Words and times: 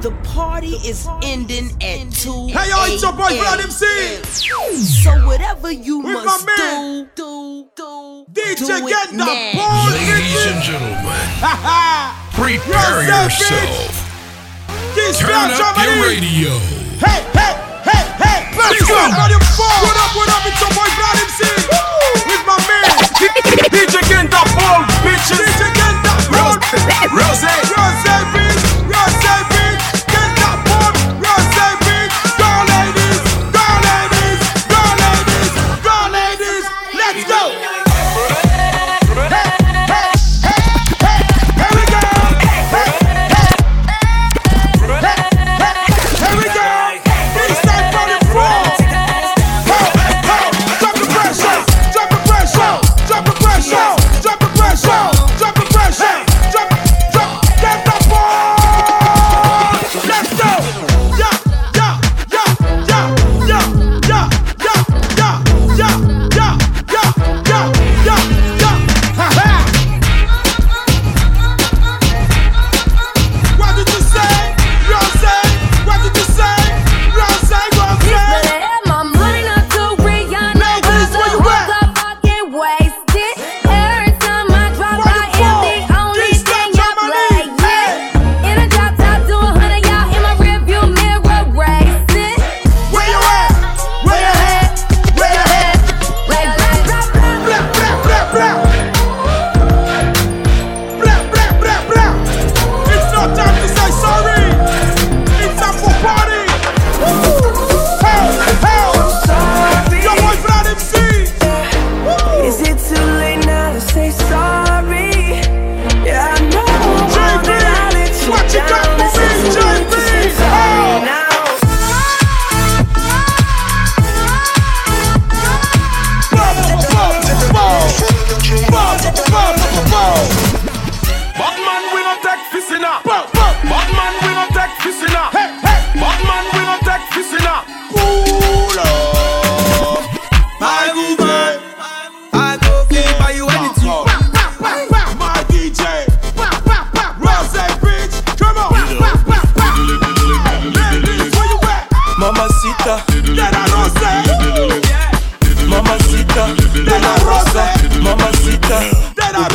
The 0.00 0.10
party 0.24 0.80
is 0.88 1.06
ending 1.22 1.76
at 1.84 2.08
2 2.08 2.48
Hey, 2.48 2.72
yo, 2.72 2.88
it's 2.88 3.02
your 3.04 3.12
boy 3.12 3.36
Brown 3.36 3.60
MC. 3.60 3.84
So 4.24 5.12
whatever 5.28 5.70
you 5.70 6.00
With 6.00 6.24
must 6.24 6.46
my 6.46 6.56
man. 6.56 7.10
do, 7.14 7.68
do, 7.76 8.24
do, 8.24 8.24
DJ 8.32 8.80
do 8.80 8.88
get 8.88 9.12
the 9.12 9.28
ball, 9.52 9.92
Ladies 9.92 10.46
and 10.48 10.62
gentlemen, 10.64 11.04
prepare 12.32 13.04
yourself. 13.04 13.92
yourself. 14.96 15.20
Turn 15.20 15.52
up 15.52 15.76
your 15.76 15.92
radio. 16.08 16.56
Hey, 16.96 17.20
hey, 17.36 17.52
hey, 17.84 18.04
hey. 18.24 18.40
Let's 18.56 18.80
go. 18.80 18.96
What 18.96 19.36
up, 19.36 20.16
what 20.16 20.28
up, 20.32 20.48
it's 20.48 20.60
your 20.64 20.72
boy 20.72 20.88
Brad 20.96 21.20
MC. 21.28 21.44
With 22.24 22.40
my 22.48 22.56
man. 22.56 22.88
DJ 23.68 24.00
get 24.08 24.32
the 24.32 24.42
ball, 24.56 24.80
bitches. 25.04 25.44
DJ 25.44 25.68
get 25.76 25.92
ball. 26.00 26.16
Rose, 26.32 26.56
Rose, 27.12 27.44
Rose, 27.44 28.49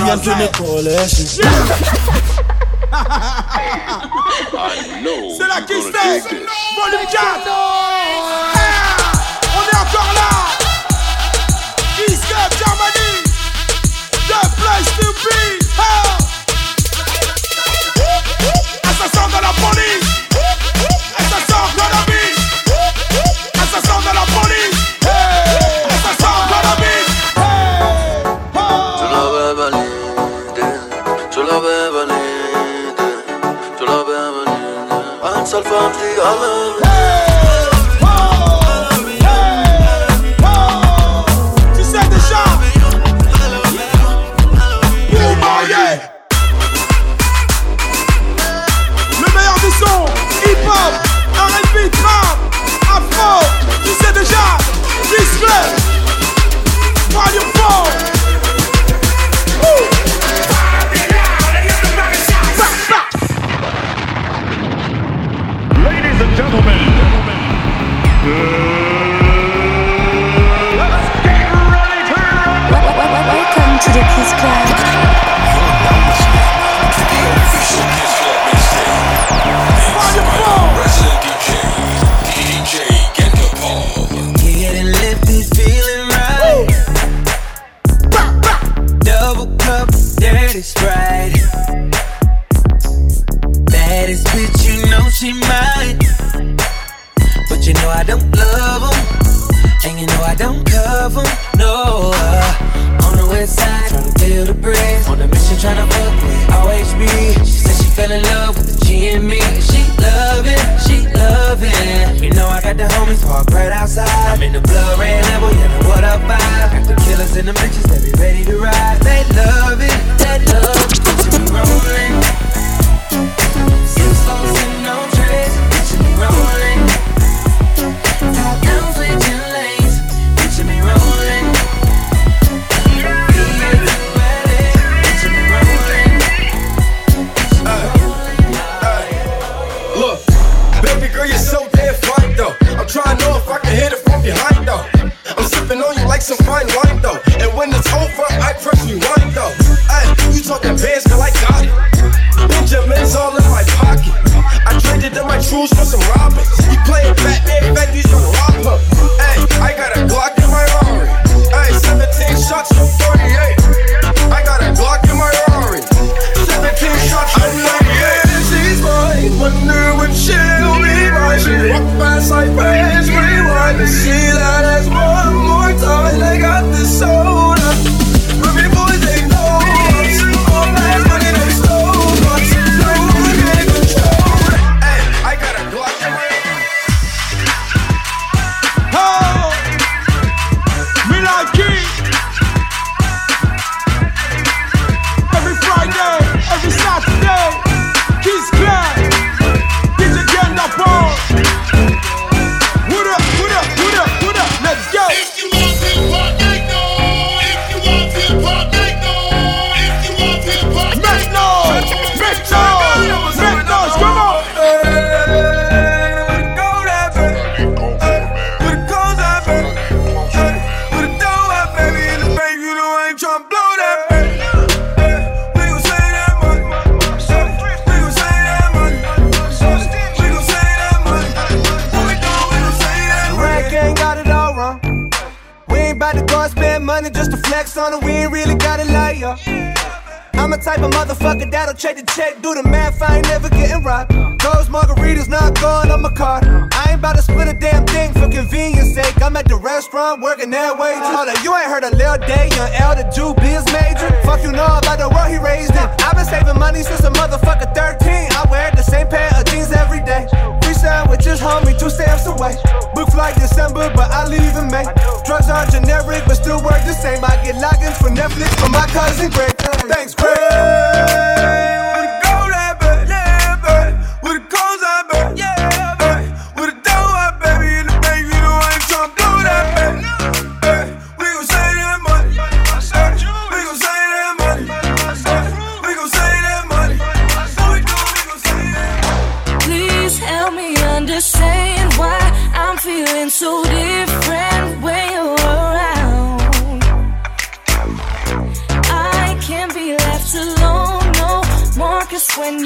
Indian 0.06 0.20
to 0.20 0.30
the 0.38 0.50
coalition. 0.56 1.26
C'est 5.36 5.48
la 5.48 5.62
qui 5.62 5.74
Volume 5.74 7.08
4 7.12 7.16
eh, 7.16 7.50
On 9.56 9.64
est 9.64 9.78
encore 9.82 10.14
là. 10.14 10.30
Disque 12.08 12.38
Germany. 12.60 13.12
The 14.28 14.40
place 14.58 14.90
to 15.00 15.08
be. 15.24 15.40
Assassin 18.84 19.24
ah, 19.26 19.30
dans 19.32 19.42
la 19.42 19.54
Yalan 36.26 36.65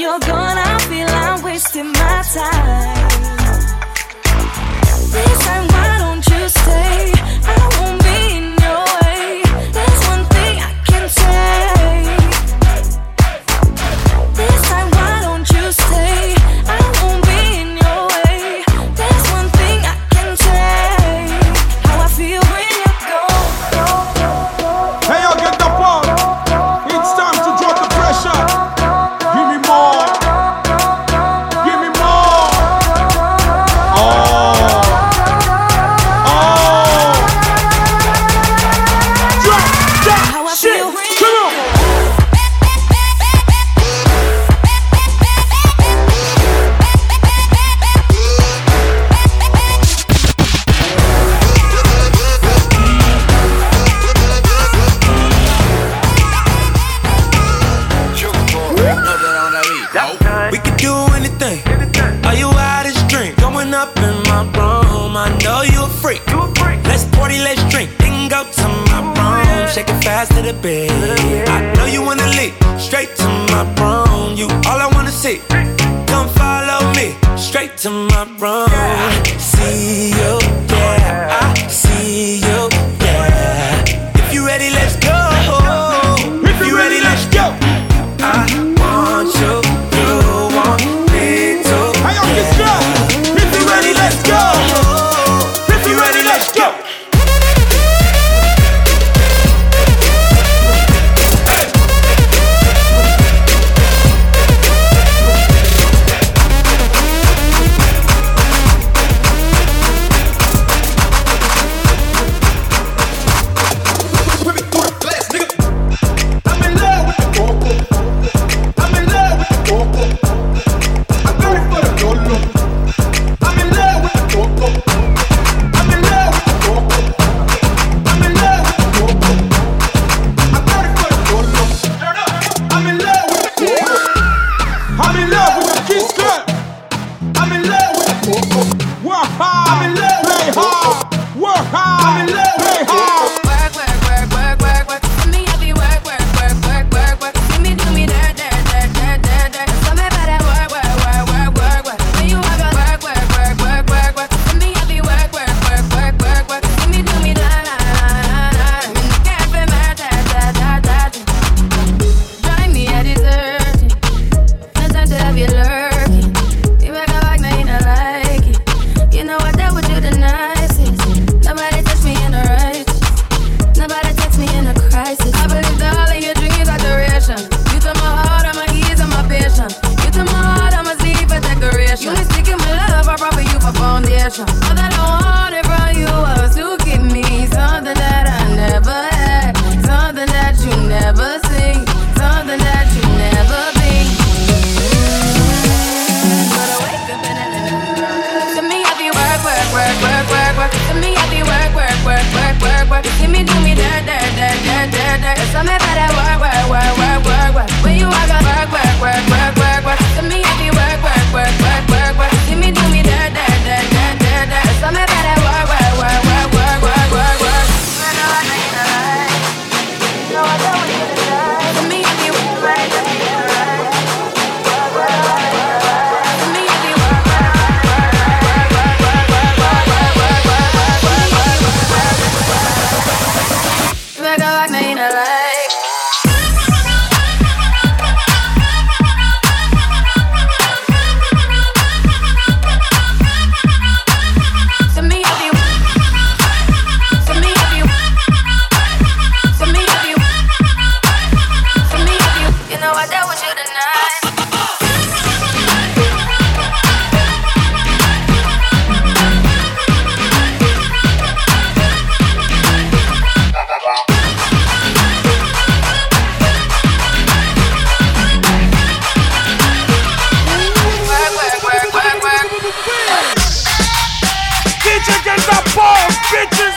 you're 0.09 0.19
gone, 0.21 0.57
I 0.57 0.79
feel 0.89 1.07
I'm 1.07 1.44
wasting 1.44 1.91
my 1.91 2.23
time. 2.33 2.98
bitches. 276.31 276.69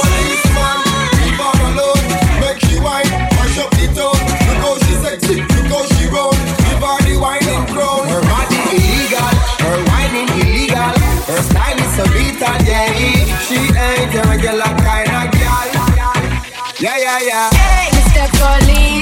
police 0.00 0.46
man. 0.56 0.78
Make 2.40 2.60
she 2.64 2.80
mash 3.36 3.58
up 3.58 3.70
the 3.76 3.86
tone. 3.92 4.16
Look 4.48 4.60
how 4.64 4.74
she 4.80 4.94
look 5.36 5.68
how 5.68 5.84
she 5.92 6.08
roll. 6.08 6.32
Her. 7.76 8.08
Her 8.08 8.22
body 8.32 8.56
illegal, 8.72 9.32
her 9.64 9.78
illegal. 10.24 10.92
Her 11.28 11.42
style 11.42 11.78
is 11.84 11.90
so 11.96 12.04
yeah. 12.64 13.28
She 13.44 13.58
ain't 13.76 14.14
a 14.14 14.22
regular 14.28 14.72
kind 14.80 15.12
of 15.20 15.26
girl. 15.36 15.72
Yeah, 16.80 16.96
yeah, 16.96 17.20
yeah. 17.20 17.50
Hey, 17.52 17.90
Mr. 17.92 18.24
Police. 18.40 19.01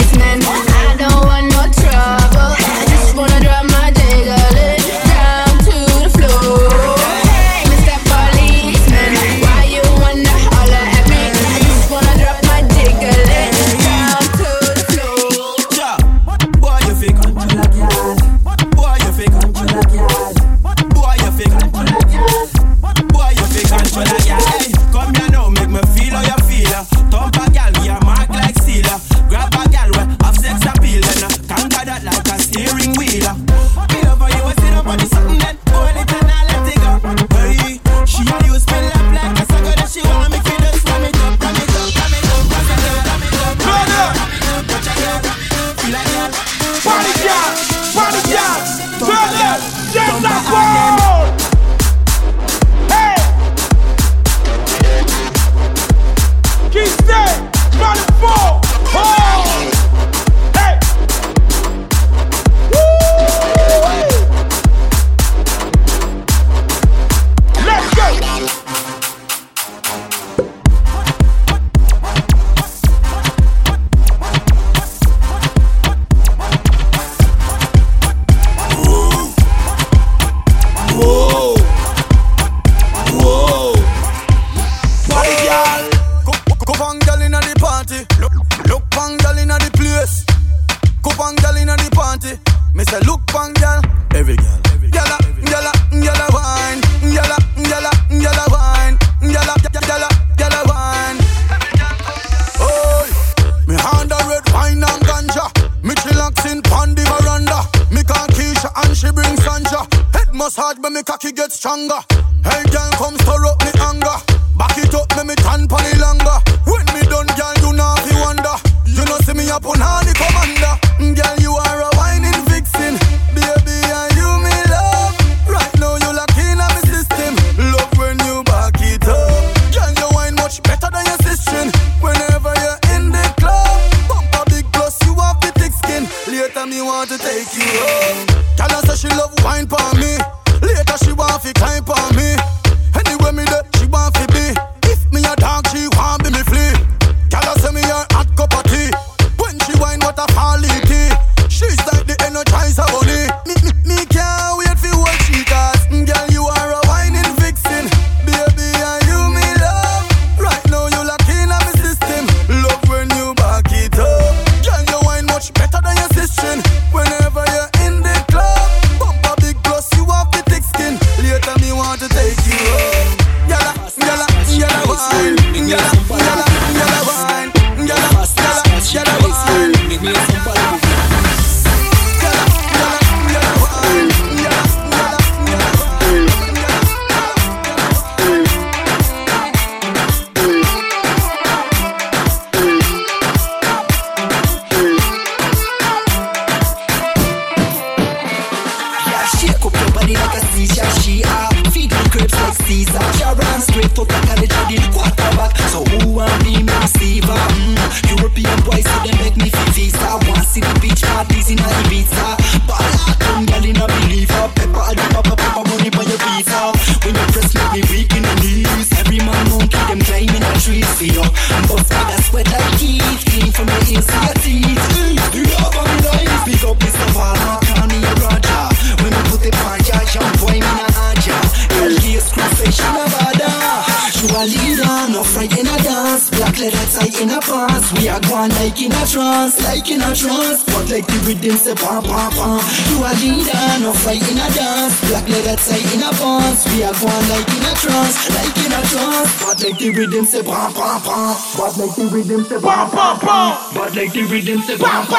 But 255.10 255.18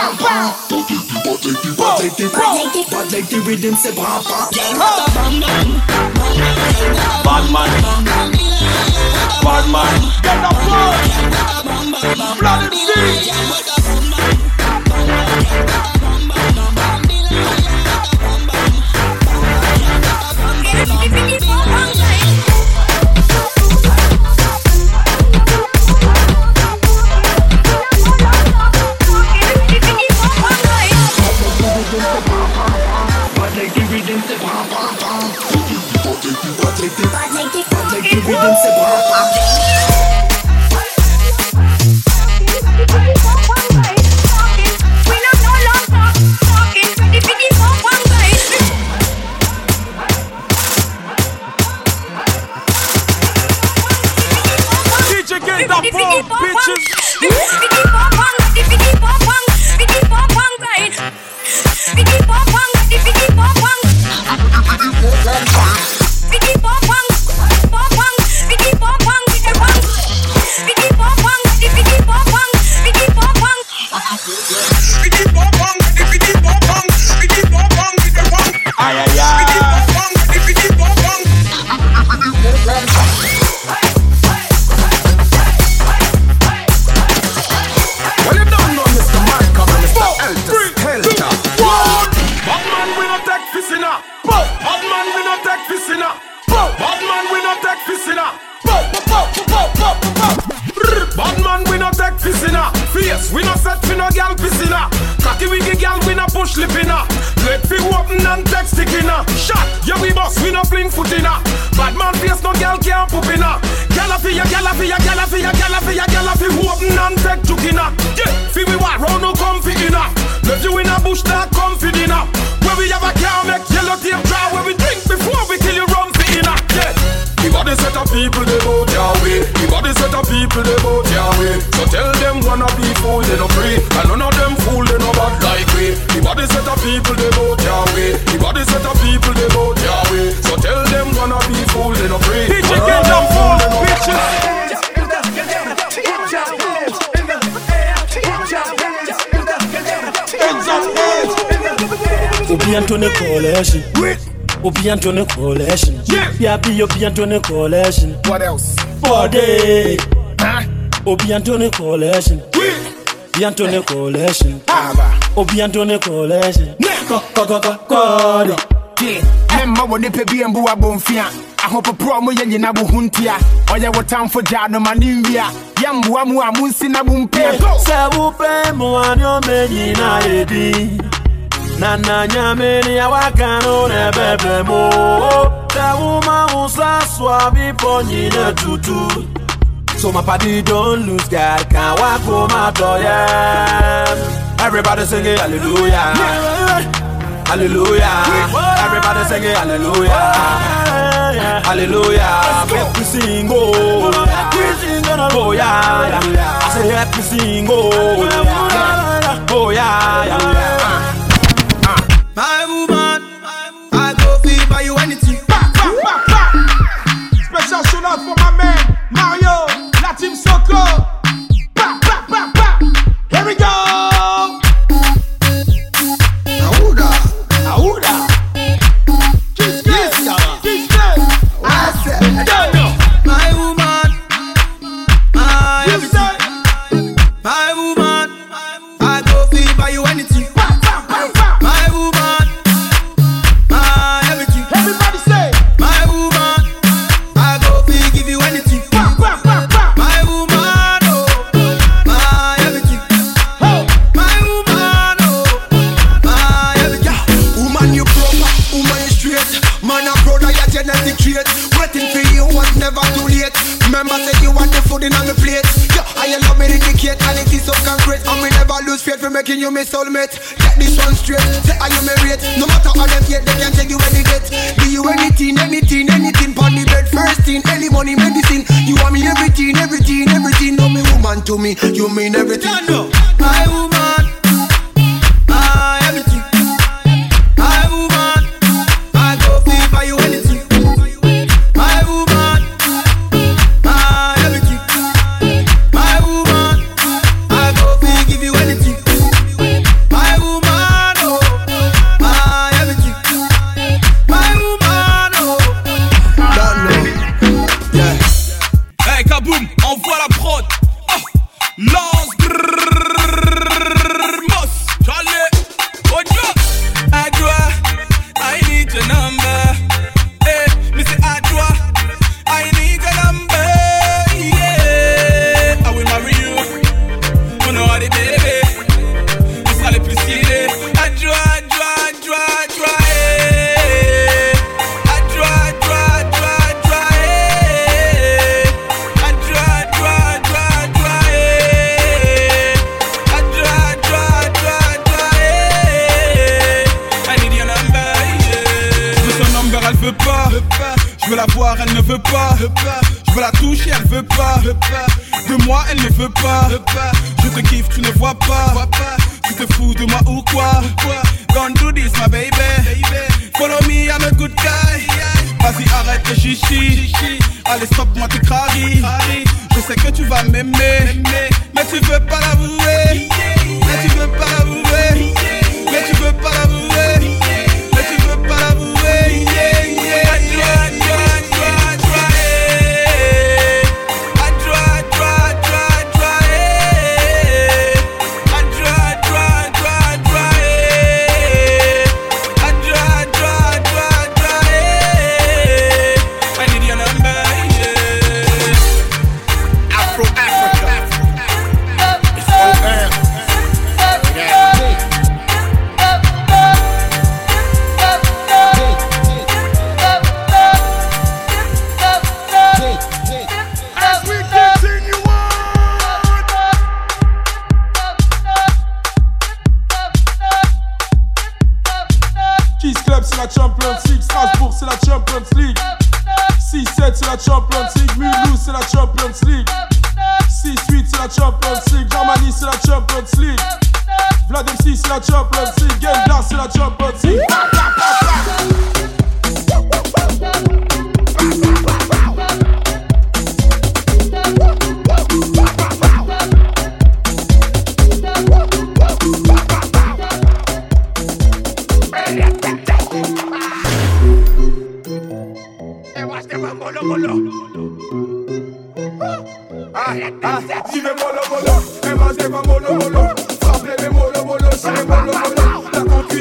like 2.02 2.16
the 2.16 2.26
but 2.32 2.40
like 2.56 2.74
the 2.74 2.86
but 2.90 3.12
like 3.12 3.28
the 3.30 3.40
rhythm 3.46 3.76
say 3.76 3.94
pam 3.94 4.24
pam. 4.24 4.50
Obi 157.02 157.08
Antone 157.08 157.42
Coalition. 157.42 158.14
What 158.28 158.44
else? 158.44 158.76
Body. 159.02 159.98
Huh? 160.40 160.62
Obi 161.08 161.34
Antone 161.34 161.72
Coalition. 161.72 162.40
Obi 162.54 163.82
collection. 163.88 164.62
Obi 165.36 165.62
Antone 165.64 165.98
Coalition. 166.00 166.76
Co- 167.08 167.20
co- 167.34 167.46
co- 167.48 167.60
co- 167.60 167.78
Cody. 167.88 168.54
Memma 169.50 169.84
wɔ 169.90 170.00
nipa 170.00 170.24
bi 170.26 170.44
mbu 170.46 170.62
abɔmfia 170.68 171.26
ahopoporɔ 171.58 172.22
mo 172.22 172.32
yɛ 172.32 172.46
nyina 172.46 172.72
bo 172.72 172.86
ho 172.86 173.02
ntia 173.02 173.34
ɔyɛ 173.66 173.96
wo 173.96 174.04
tamfo 174.04 174.42
gyaa 174.44 174.70
no 174.70 174.80
ma 174.80 174.94
ne 174.94 175.22
nwia 175.24 175.46
yɛmboa 175.78 176.28
mu 176.28 176.40
a 176.40 176.52
monsi 176.52 176.88
na 176.88 177.02
bo 177.04 177.14
mpɛ 177.14 177.58
Sɛ 177.84 178.12
wopɛ 178.12 178.72
mmoa 178.74 179.16
ne 179.18 179.24
ɔmɛ 179.24 179.70
nyina 179.70 180.20
yɛ 180.22 180.48
din 180.48 180.98
na 181.80 181.96
na 181.98 182.28
nyame 182.28 182.84
ne 182.86 183.00
awaka 183.00 183.62
no 183.64 183.88
na 183.88 184.12
ɛbɛbrɛ 184.12 184.66
mo 184.68 185.51
sɛ 185.74 185.86
woma 186.00 186.38
wo 186.54 186.68
sa 186.68 187.00
so 187.14 187.28
a 187.28 187.52
bepɔ 187.56 188.04
nyina 188.10 188.54
tutu 188.56 189.00
So 190.02 190.12
my 190.12 190.22
party 190.24 190.64
don't 190.64 191.06
lose 191.06 191.28
God, 191.30 191.70
can't 191.70 192.00
walk 192.00 192.22
home 192.22 192.50
my 192.50 192.72
yeah. 193.04 194.42
Everybody 194.60 195.06
sing 195.06 195.26
it, 195.26 195.38
hallelujah. 195.40 196.16
Hallelujah. 197.46 198.24
Everybody 198.86 199.24
sing 199.30 199.44
it, 199.44 199.56
hallelujah. 199.56 200.82
Hallelujah. 201.68 202.66
Make 202.72 202.98
me 202.98 203.04
sing, 203.04 203.50
oh. 203.52 204.12
Oh, 205.34 205.52
yeah, 205.52 206.20
yeah. 206.34 206.60
I 206.64 206.70
say, 206.74 206.88
help 206.90 207.16
me 207.16 207.22
sing, 207.22 207.68
oh. 207.70 207.92
Oh, 209.52 209.70
yeah, 209.70 210.26
yeah. 210.26 211.14
My 212.36 212.66
woman, 212.66 213.22
I 213.94 214.16
go 214.18 214.38
feel 214.40 214.66
buy 214.68 214.82
you 214.82 214.96
anything. 214.98 215.31
Out 218.04 218.18
for 218.18 218.34
my 218.38 218.52
man 218.58 218.98
Mario 219.12 219.68
Latin 220.02 220.36
Soccer. 220.36 220.74
Ba, 221.76 222.00
ba, 222.02 222.26
ba, 222.28 222.52
ba. 222.54 222.80
Here 223.30 223.46
we 223.46 223.56
go. 223.56 224.11
Remember, 263.92 264.16
say 264.24 264.32
you 264.40 264.56
want 264.56 264.72
the 264.72 264.80
food 264.88 265.04
in 265.04 265.12
on 265.20 265.28
the 265.28 265.36
plate. 265.36 265.68
Yeah, 265.92 266.08
I 266.16 266.32
love 266.48 266.56
me 266.56 266.72
indicate, 266.72 267.20
and 267.28 267.36
it 267.36 267.52
is 267.52 267.68
so 267.68 267.76
concrete. 267.84 268.24
And 268.24 268.40
we 268.40 268.48
never 268.56 268.80
lose 268.88 269.04
faith 269.04 269.20
for 269.20 269.28
making 269.28 269.60
you 269.60 269.68
my 269.68 269.84
soulmate. 269.84 270.32
Get 270.64 270.80
this 270.80 270.96
one 270.96 271.12
straight. 271.12 271.44
Say, 271.68 271.76
are 271.76 271.92
you 271.92 272.00
married? 272.08 272.40
No 272.56 272.72
matter 272.72 272.88
how 272.96 273.04
them 273.04 273.20
hate, 273.28 273.44
they 273.44 273.52
can 273.60 273.76
take 273.76 273.92
you 273.92 274.00
any 274.00 274.24
date. 274.24 274.48
Do 274.80 274.88
you 274.88 275.04
anything, 275.12 275.60
anything, 275.60 276.08
anything? 276.08 276.56
Pon 276.56 276.72
the 276.72 276.88
bed, 276.88 277.12
first 277.12 277.44
thing, 277.44 277.60
early 277.68 277.92
money, 277.92 278.16
medicine. 278.16 278.64
You 278.88 278.96
want 279.04 279.12
me 279.12 279.28
everything, 279.28 279.76
everything, 279.76 280.24
everything. 280.32 280.80
No, 280.80 280.88
me 280.88 281.04
woman 281.12 281.44
to 281.52 281.60
me, 281.60 281.76
you 281.92 282.08
mean 282.08 282.32
everything. 282.40 282.72
My 283.44 283.68
woman, 283.68 284.21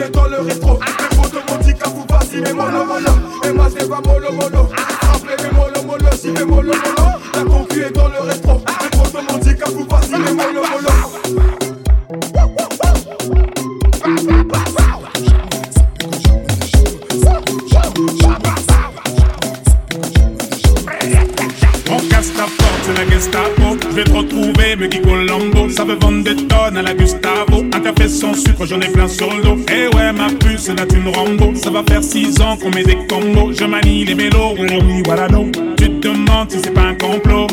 dans 0.08 0.28
le 0.28 0.38
rétro. 0.40 0.78
Les 0.80 1.16
photos 1.16 1.42
m'ont 1.48 1.58
dit 1.58 1.74
qu'à 1.74 1.88
vous 1.90 2.06
pas 2.06 2.20
mes 2.32 2.52
mollo 2.52 2.84
mollo. 2.84 3.12
Et 3.44 3.52
moi 3.52 3.66
je 3.68 3.84
vais 3.84 3.88
mollo 3.88 4.32
mollo. 4.32 4.68
Frappez 5.02 5.42
mes 5.42 5.52
mollo 5.52 5.82
mollo, 5.86 6.10
si 6.18 6.28
mes 6.28 6.44
mollo 6.44 6.72
mollo. 6.72 7.08
La 7.34 7.44
concu 7.44 7.82
est 7.82 7.90
dans 7.90 8.08
le 8.08 8.20
rétro. 8.20 8.62
Les 8.80 8.98
photos 8.98 9.22
m'ont 9.30 9.38
dit 9.38 9.56
qu'à 9.56 9.70
vous 9.70 9.84
pas 9.84 10.00
si 10.02 10.12
mes 10.12 10.32
mollo 10.32 10.62
mollo. 10.70 10.90
C'est 22.82 22.94
la 22.94 23.08
Gestapo. 23.08 23.76
Je 23.90 23.94
vais 23.94 24.04
te 24.04 24.10
retrouver, 24.10 24.76
me 24.76 24.88
Colombo. 24.88 25.68
Ça 25.68 25.84
veut 25.84 25.96
vendre 25.96 26.24
des 26.24 26.34
tonnes 26.34 26.76
à 26.76 26.82
la 26.82 26.94
Gustavo. 26.94 27.64
Un 27.72 27.80
café 27.80 28.08
sans 28.08 28.34
sucre, 28.34 28.64
j'en 28.64 28.80
ai 28.80 28.88
plein 28.88 29.06
sur 29.06 29.32
le 29.32 29.42
dos. 29.42 29.58
Eh 29.68 29.79
va 31.80 31.94
faire 31.94 32.02
6 32.02 32.40
ans 32.40 32.56
qu'on 32.56 32.70
met 32.70 32.82
des 32.82 32.96
combos. 33.06 33.52
Je 33.52 33.64
manie 33.64 34.04
les 34.04 34.14
mélos, 34.14 34.54
voilà 34.56 34.76
oui, 34.78 35.02
voilà 35.04 35.28
non. 35.28 35.50
Tu 35.76 35.88
te 35.88 36.08
demandes 36.08 36.50
si 36.50 36.58
c'est 36.62 36.72
pas 36.72 36.88
un 36.88 36.94
complot. 36.94 37.46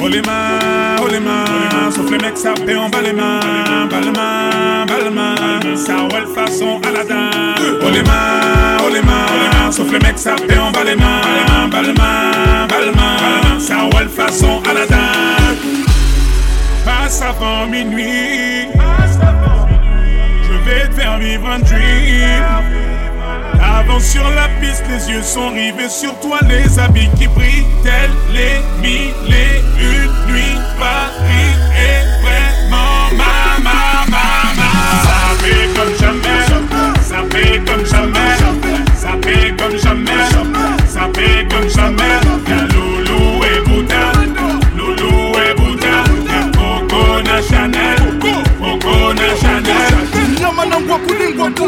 Oh 0.00 0.08
les 0.08 0.20
mains, 0.22 0.96
oh 1.00 1.08
les 1.10 1.20
mains, 1.20 1.90
sauf 1.90 2.10
les 2.10 2.18
mecs 2.18 2.36
ça 2.36 2.54
fait 2.66 2.74
en 2.74 2.88
bas 2.88 3.00
les 3.02 3.12
mains, 3.12 3.38
bas 3.88 4.00
les 4.00 4.10
mains, 4.10 4.86
les 5.04 5.10
mains, 5.10 5.76
ça 5.76 5.94
ouais 6.04 6.26
façon 6.34 6.80
Aladdin. 6.88 7.30
Oh 7.82 7.90
les 7.92 8.02
mains, 8.02 8.78
oh 8.84 8.90
les 8.92 9.00
mains, 9.00 9.70
sauf 9.70 9.92
les 9.92 10.00
mecs 10.00 10.18
ça 10.18 10.34
fait 10.36 10.58
en 10.58 10.72
bas 10.72 10.82
les 10.84 10.96
mains, 10.96 11.68
bas 11.70 11.82
les 11.82 11.92
mains, 11.92 12.66
bas 12.68 12.80
les 12.84 12.90
mains, 12.90 13.60
ça 13.60 13.84
ouais 13.84 14.08
façon 14.08 14.60
Aladdin. 14.68 14.96
Passe 16.84 17.22
avant 17.22 17.66
minuit, 17.68 18.66
je 20.42 20.68
vais 20.68 20.88
te 20.88 20.94
faire 21.00 21.18
vivre 21.18 21.48
un 21.48 21.60
dream. 21.60 23.01
Avance 23.82 24.04
sur 24.04 24.28
la 24.30 24.48
piste, 24.60 24.84
les 24.88 25.10
yeux 25.10 25.22
sont 25.22 25.50
rivés 25.50 25.88
sur 25.88 26.14
toi, 26.20 26.38
les 26.48 26.78
habits 26.78 27.08
qui 27.18 27.26
brillent, 27.26 27.66
tels 27.82 28.10
les 28.32 28.60
mille 28.80 29.12
et 29.28 29.58
une 29.80 30.32
nuits. 30.32 30.58
Paris 30.78 31.21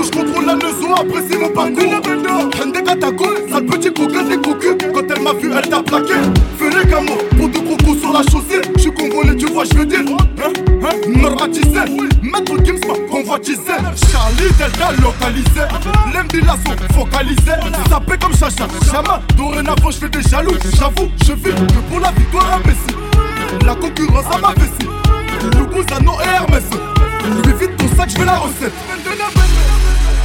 Bouge, 0.05 0.11
contrôle 0.11 0.47
la 0.47 0.55
leçon, 0.55 0.95
apprécie 0.95 1.39
mon 1.39 1.49
parcours. 1.49 1.95
Hende 2.61 2.85
Katako, 2.85 3.25
sale 3.51 3.67
petit 3.67 3.93
coquin 3.93 4.25
des 4.25 4.37
cocus. 4.37 4.77
Quand 4.93 5.03
elle 5.11 5.23
m'a 5.23 5.33
vu, 5.33 5.51
elle 5.57 5.69
t'a 5.69 5.83
plaqué. 5.83 6.15
Fais 6.59 6.71
les 6.71 6.91
gamins 6.91 7.19
pour 7.37 7.49
deux 7.49 7.61
crocos 7.61 7.99
sur 8.01 8.13
la 8.13 8.23
chaussée. 8.23 8.61
J'suis 8.77 8.93
congolais, 8.93 9.37
tu 9.37 9.47
vois, 9.47 9.65
j'veux 9.65 9.87
dire. 9.87 10.01
Hein, 10.01 10.53
hein, 10.83 10.91
Normatisé, 11.09 11.81
maître 12.23 12.65
Gims 12.65 12.81
m'a 12.87 12.95
convoitisé. 13.11 13.73
Charlie 14.11 14.53
Delta 14.59 14.93
localisé. 15.03 15.63
L'Embila 16.13 16.57
sont 16.65 16.95
focalisés. 16.95 17.61
Sapé 17.89 18.17
comme 18.21 18.35
Chacha, 18.37 18.67
Chama. 18.91 19.21
Dorénavant, 19.37 19.91
j'fais 19.91 20.09
des 20.09 20.23
jaloux. 20.23 20.57
J'avoue, 20.79 21.11
je 21.27 21.33
vis 21.33 21.55
que 21.55 21.81
pour 21.91 22.01
la 22.01 22.11
victoire 22.13 22.55
imbécile. 22.55 23.65
La 23.65 23.75
concurrence 23.75 24.27
à 24.35 24.39
ma 24.39 24.53
vessie. 24.55 24.89
Louis 25.59 25.85
Zano 25.89 26.13
et 26.23 26.35
Hermès. 26.35 26.65
Je 27.25 27.51
vais 27.51 27.67
vite 27.67 27.77
ton 27.77 27.97
sac, 27.97 28.11
je 28.11 28.17
fais 28.17 28.25
la 28.25 28.37
recette. 28.37 28.73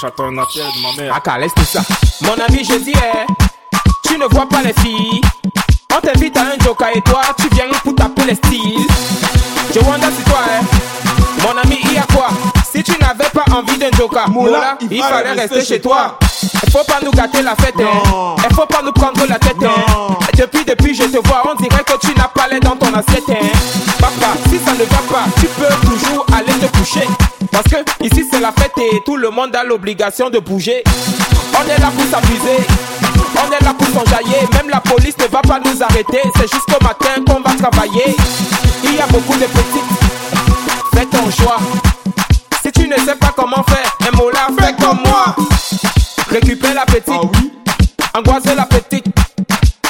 J'attends 0.00 0.26
un 0.26 0.38
appel 0.38 0.62
de 0.62 0.82
ma 0.82 0.92
mère. 1.02 1.16
Aka, 1.16 1.38
laisse 1.38 1.54
tout 1.54 1.64
ça. 1.64 1.80
Mon 2.22 2.34
ami, 2.34 2.62
je 2.64 2.78
dis, 2.78 2.92
eh, 2.94 3.26
tu 4.06 4.16
ne 4.16 4.26
vois 4.26 4.48
pas 4.48 4.62
les 4.62 4.72
filles. 4.74 5.20
On 5.92 6.00
t'invite 6.00 6.36
à 6.36 6.42
un 6.42 6.64
joker 6.64 6.88
et 6.94 7.00
toi, 7.00 7.22
tu 7.36 7.48
viens 7.52 7.64
pour 7.82 7.94
taper 7.96 8.24
les 8.26 8.34
styles. 8.36 8.77
Moula, 14.28 14.78
il, 14.90 15.02
fallait 15.02 15.32
rester 15.32 15.64
chez 15.64 15.80
toi. 15.80 16.18
Faut 16.70 16.84
pas 16.84 17.00
nous 17.04 17.10
gâter 17.10 17.42
la 17.42 17.56
fête, 17.56 17.74
hein. 17.80 18.36
Faut 18.54 18.66
pas 18.66 18.80
nous 18.84 18.92
prendre 18.92 19.24
la 19.28 19.38
tête, 19.38 19.56
hein. 19.62 20.16
Depuis, 20.36 20.64
depuis, 20.64 20.94
je 20.94 21.04
te 21.04 21.26
vois, 21.26 21.42
on 21.50 21.54
dirait 21.56 21.82
que 21.84 21.98
tu 22.00 22.14
n'as 22.16 22.28
pas 22.28 22.46
l'air 22.48 22.60
dans 22.60 22.76
ton 22.76 22.92
assiette, 22.94 23.28
hein. 23.28 23.46
Papa, 23.98 24.34
si 24.48 24.58
ça 24.58 24.72
ne 24.72 24.84
va 24.84 24.98
pas, 25.08 25.24
tu 25.40 25.46
peux 25.46 25.88
toujours 25.88 26.26
aller 26.32 26.52
te 26.60 26.78
coucher. 26.78 27.06
Parce 27.50 27.64
que 27.64 28.04
ici 28.04 28.24
c'est 28.30 28.40
la 28.40 28.52
fête 28.52 28.72
et 28.78 29.00
tout 29.04 29.16
le 29.16 29.30
monde 29.30 29.54
a 29.56 29.64
l'obligation 29.64 30.30
de 30.30 30.38
bouger. 30.38 30.84
On 31.54 31.64
est 31.64 31.80
là 31.80 31.90
pour 31.90 32.04
s'amuser, 32.04 32.66
on 33.34 33.50
est 33.50 33.64
là 33.64 33.74
pour 33.76 33.88
s'enjailler. 33.88 34.46
Même 34.52 34.70
la 34.70 34.80
police 34.80 35.16
ne 35.18 35.26
va 35.26 35.40
pas 35.40 35.58
nous 35.64 35.82
arrêter. 35.82 36.20
C'est 36.36 36.52
jusqu'au 36.52 36.82
matin 36.82 37.22
qu'on 37.26 37.40
va 37.40 37.56
travailler. 37.56 38.14
Il 38.84 38.94
y 38.94 39.00
a 39.00 39.06
beaucoup 39.06 39.34
de 39.34 39.46
petites, 39.46 40.94
fais 40.94 41.06
ton 41.06 41.30
choix. 41.30 41.58
Si 42.62 42.70
tu 42.72 42.88
ne 42.88 42.96
sais 42.96 43.16
pas 43.16 43.32
comment 43.34 43.64
faire, 43.64 43.87
Récupère 46.30 46.74
la 46.74 46.84
petite, 46.84 47.14
angoisser 48.14 48.54
la 48.54 48.66
petite, 48.66 49.06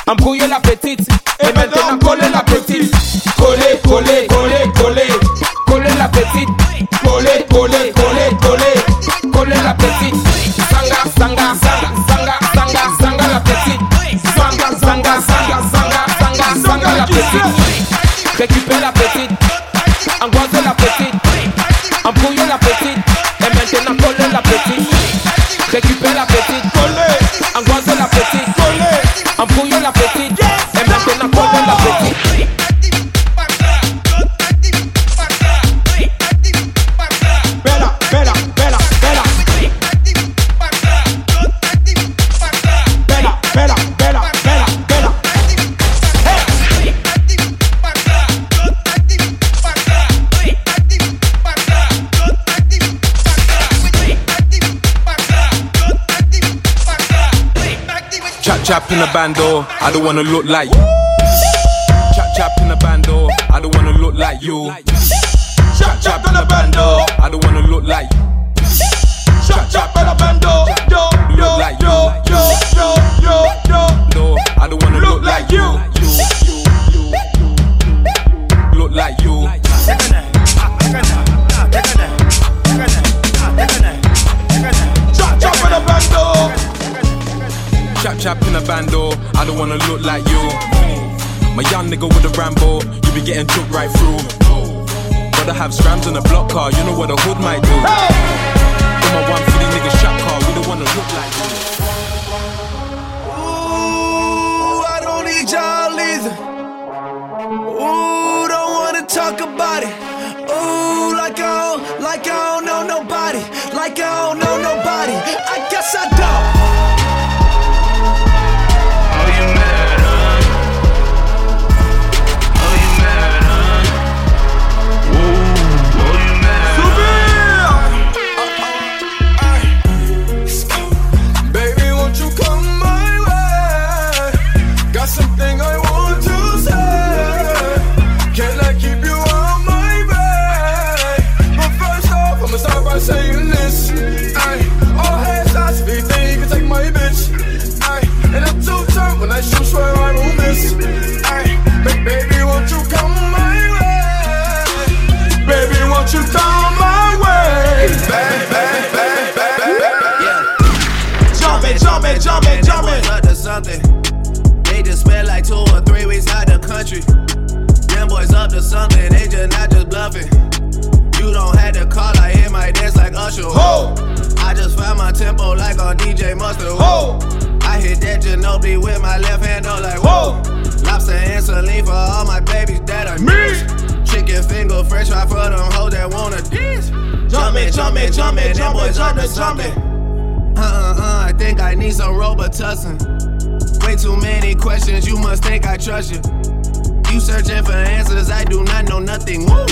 embrouiller 0.06 0.46
la 0.46 0.60
petite, 0.60 1.00
et 1.40 1.52
maintenant 1.52 1.98
coller 1.98 2.28
la 2.32 2.42
petite. 2.42 2.92
Coller, 3.36 3.78
coller, 3.84 4.26
coller, 4.28 4.70
coller, 4.76 5.08
coller 5.66 5.94
la 5.98 6.08
petite. 6.08 6.48
Coller, 7.04 7.44
coller, 7.50 7.92
coller, 7.92 8.36
coller, 8.40 9.32
coller 9.32 9.62
la 9.64 9.74
petite. 9.74 10.14
Sanga, 10.70 11.02
sanga, 11.18 11.54
sanga, 11.60 11.87
Chap 58.68 58.92
in 58.92 58.98
the 58.98 59.08
bando, 59.14 59.64
I 59.80 59.90
don't 59.90 60.04
wanna 60.04 60.22
look 60.22 60.44
like 60.44 60.68
you. 60.68 60.74
Chap 62.14 62.36
chap 62.36 62.52
in 62.60 62.68
the 62.68 62.76
bando, 62.76 63.26
I 63.48 63.60
don't 63.62 63.74
wanna 63.74 63.96
look 63.96 64.14
like 64.14 64.42
you. 64.42 64.70
My 91.88 91.94
young 91.94 92.00
nigga 92.02 92.14
with 92.14 92.24
a 92.24 92.28
Rambo, 92.38 92.82
you 92.82 93.12
be 93.14 93.22
getting 93.24 93.46
took 93.46 93.70
right 93.70 93.90
through. 93.90 94.18
Gotta 95.32 95.54
have 95.54 95.72
scrams 95.72 96.06
on 96.06 96.16
a 96.16 96.20
block 96.22 96.50
car, 96.50 96.70
you 96.70 96.84
know 96.84 96.98
what 96.98 97.10
a 97.10 97.16
hood 97.16 97.38
might 97.40 97.62
do. 97.62 97.68
Do 97.68 97.76
my 99.14 99.30
one 99.30 99.42
for 99.42 99.58
these 99.58 99.72
niggas 99.72 100.00
trap 100.00 100.20
car, 100.20 100.38
we 100.38 100.52
don't 100.54 100.68
wanna 100.68 100.84
look 100.84 101.12
like 101.16 101.32
you. 101.38 101.48
Ooh, 103.30 104.84
I 104.84 105.00
don't 105.00 105.24
need 105.24 105.50
y'all 105.50 105.98
either. 105.98 106.34
Ooh, 107.56 108.48
don't 108.48 108.72
wanna 108.74 109.06
talk 109.06 109.40
about 109.40 109.82
it. 109.82 110.07
To 168.58 168.64
something, 168.64 169.12
they 169.12 169.28
just 169.28 169.50
not 169.52 169.70
just 169.70 169.88
bluffing. 169.88 170.26
You 171.18 171.32
don't 171.32 171.56
have 171.56 171.74
to 171.74 171.86
call, 171.86 172.16
I 172.18 172.32
hear 172.32 172.50
my 172.50 172.70
dance 172.72 172.96
like 172.96 173.14
Usher. 173.14 173.42
Ho! 173.44 173.94
I 174.38 174.54
just 174.54 174.76
found 174.76 174.98
my 174.98 175.12
tempo 175.12 175.52
like 175.54 175.78
on 175.78 175.96
DJ 175.96 176.36
Mustard. 176.36 176.72
Ho! 176.72 177.18
I 177.62 177.80
hit 177.80 178.00
that 178.00 178.22
Ginobili 178.22 178.82
with 178.82 179.00
my 179.00 179.18
left 179.18 179.44
hand, 179.44 179.64
though, 179.64 179.80
like 179.80 180.02
whoa. 180.02 180.42
Lobster 180.84 181.12
and 181.12 181.44
saline 181.44 181.84
for 181.84 181.92
all 181.92 182.24
my 182.24 182.40
babies 182.40 182.80
that 182.82 183.06
I 183.06 183.18
miss. 183.18 183.62
Chicken 184.10 184.42
finger, 184.42 184.82
fresh 184.84 185.08
fry 185.08 185.26
for 185.26 185.34
them 185.34 185.70
hoes 185.72 185.92
that 185.92 186.10
wanna 186.10 186.42
dance. 186.42 186.90
Jumpin', 187.30 187.72
jumpin', 187.72 188.12
jumpin', 188.12 188.56
them 188.56 188.72
boys 188.72 188.96
to 188.96 189.28
something. 189.28 189.72
Uh 190.56 190.60
uh 190.60 190.94
uh, 190.98 191.26
I 191.28 191.32
think 191.36 191.60
I 191.60 191.74
need 191.74 191.92
some 191.92 192.14
Robitussin. 192.14 192.98
Way 193.86 193.94
too 193.96 194.16
many 194.16 194.54
questions, 194.54 195.06
you 195.06 195.18
must 195.18 195.44
think 195.44 195.66
I 195.66 195.76
trust 195.76 196.12
you. 196.12 196.47
You 197.12 197.20
searching 197.20 197.64
for 197.64 197.72
answers, 197.72 198.30
I 198.30 198.44
do 198.44 198.62
not 198.64 198.86
know 198.86 198.98
nothing. 198.98 199.46
Woo! 199.46 199.64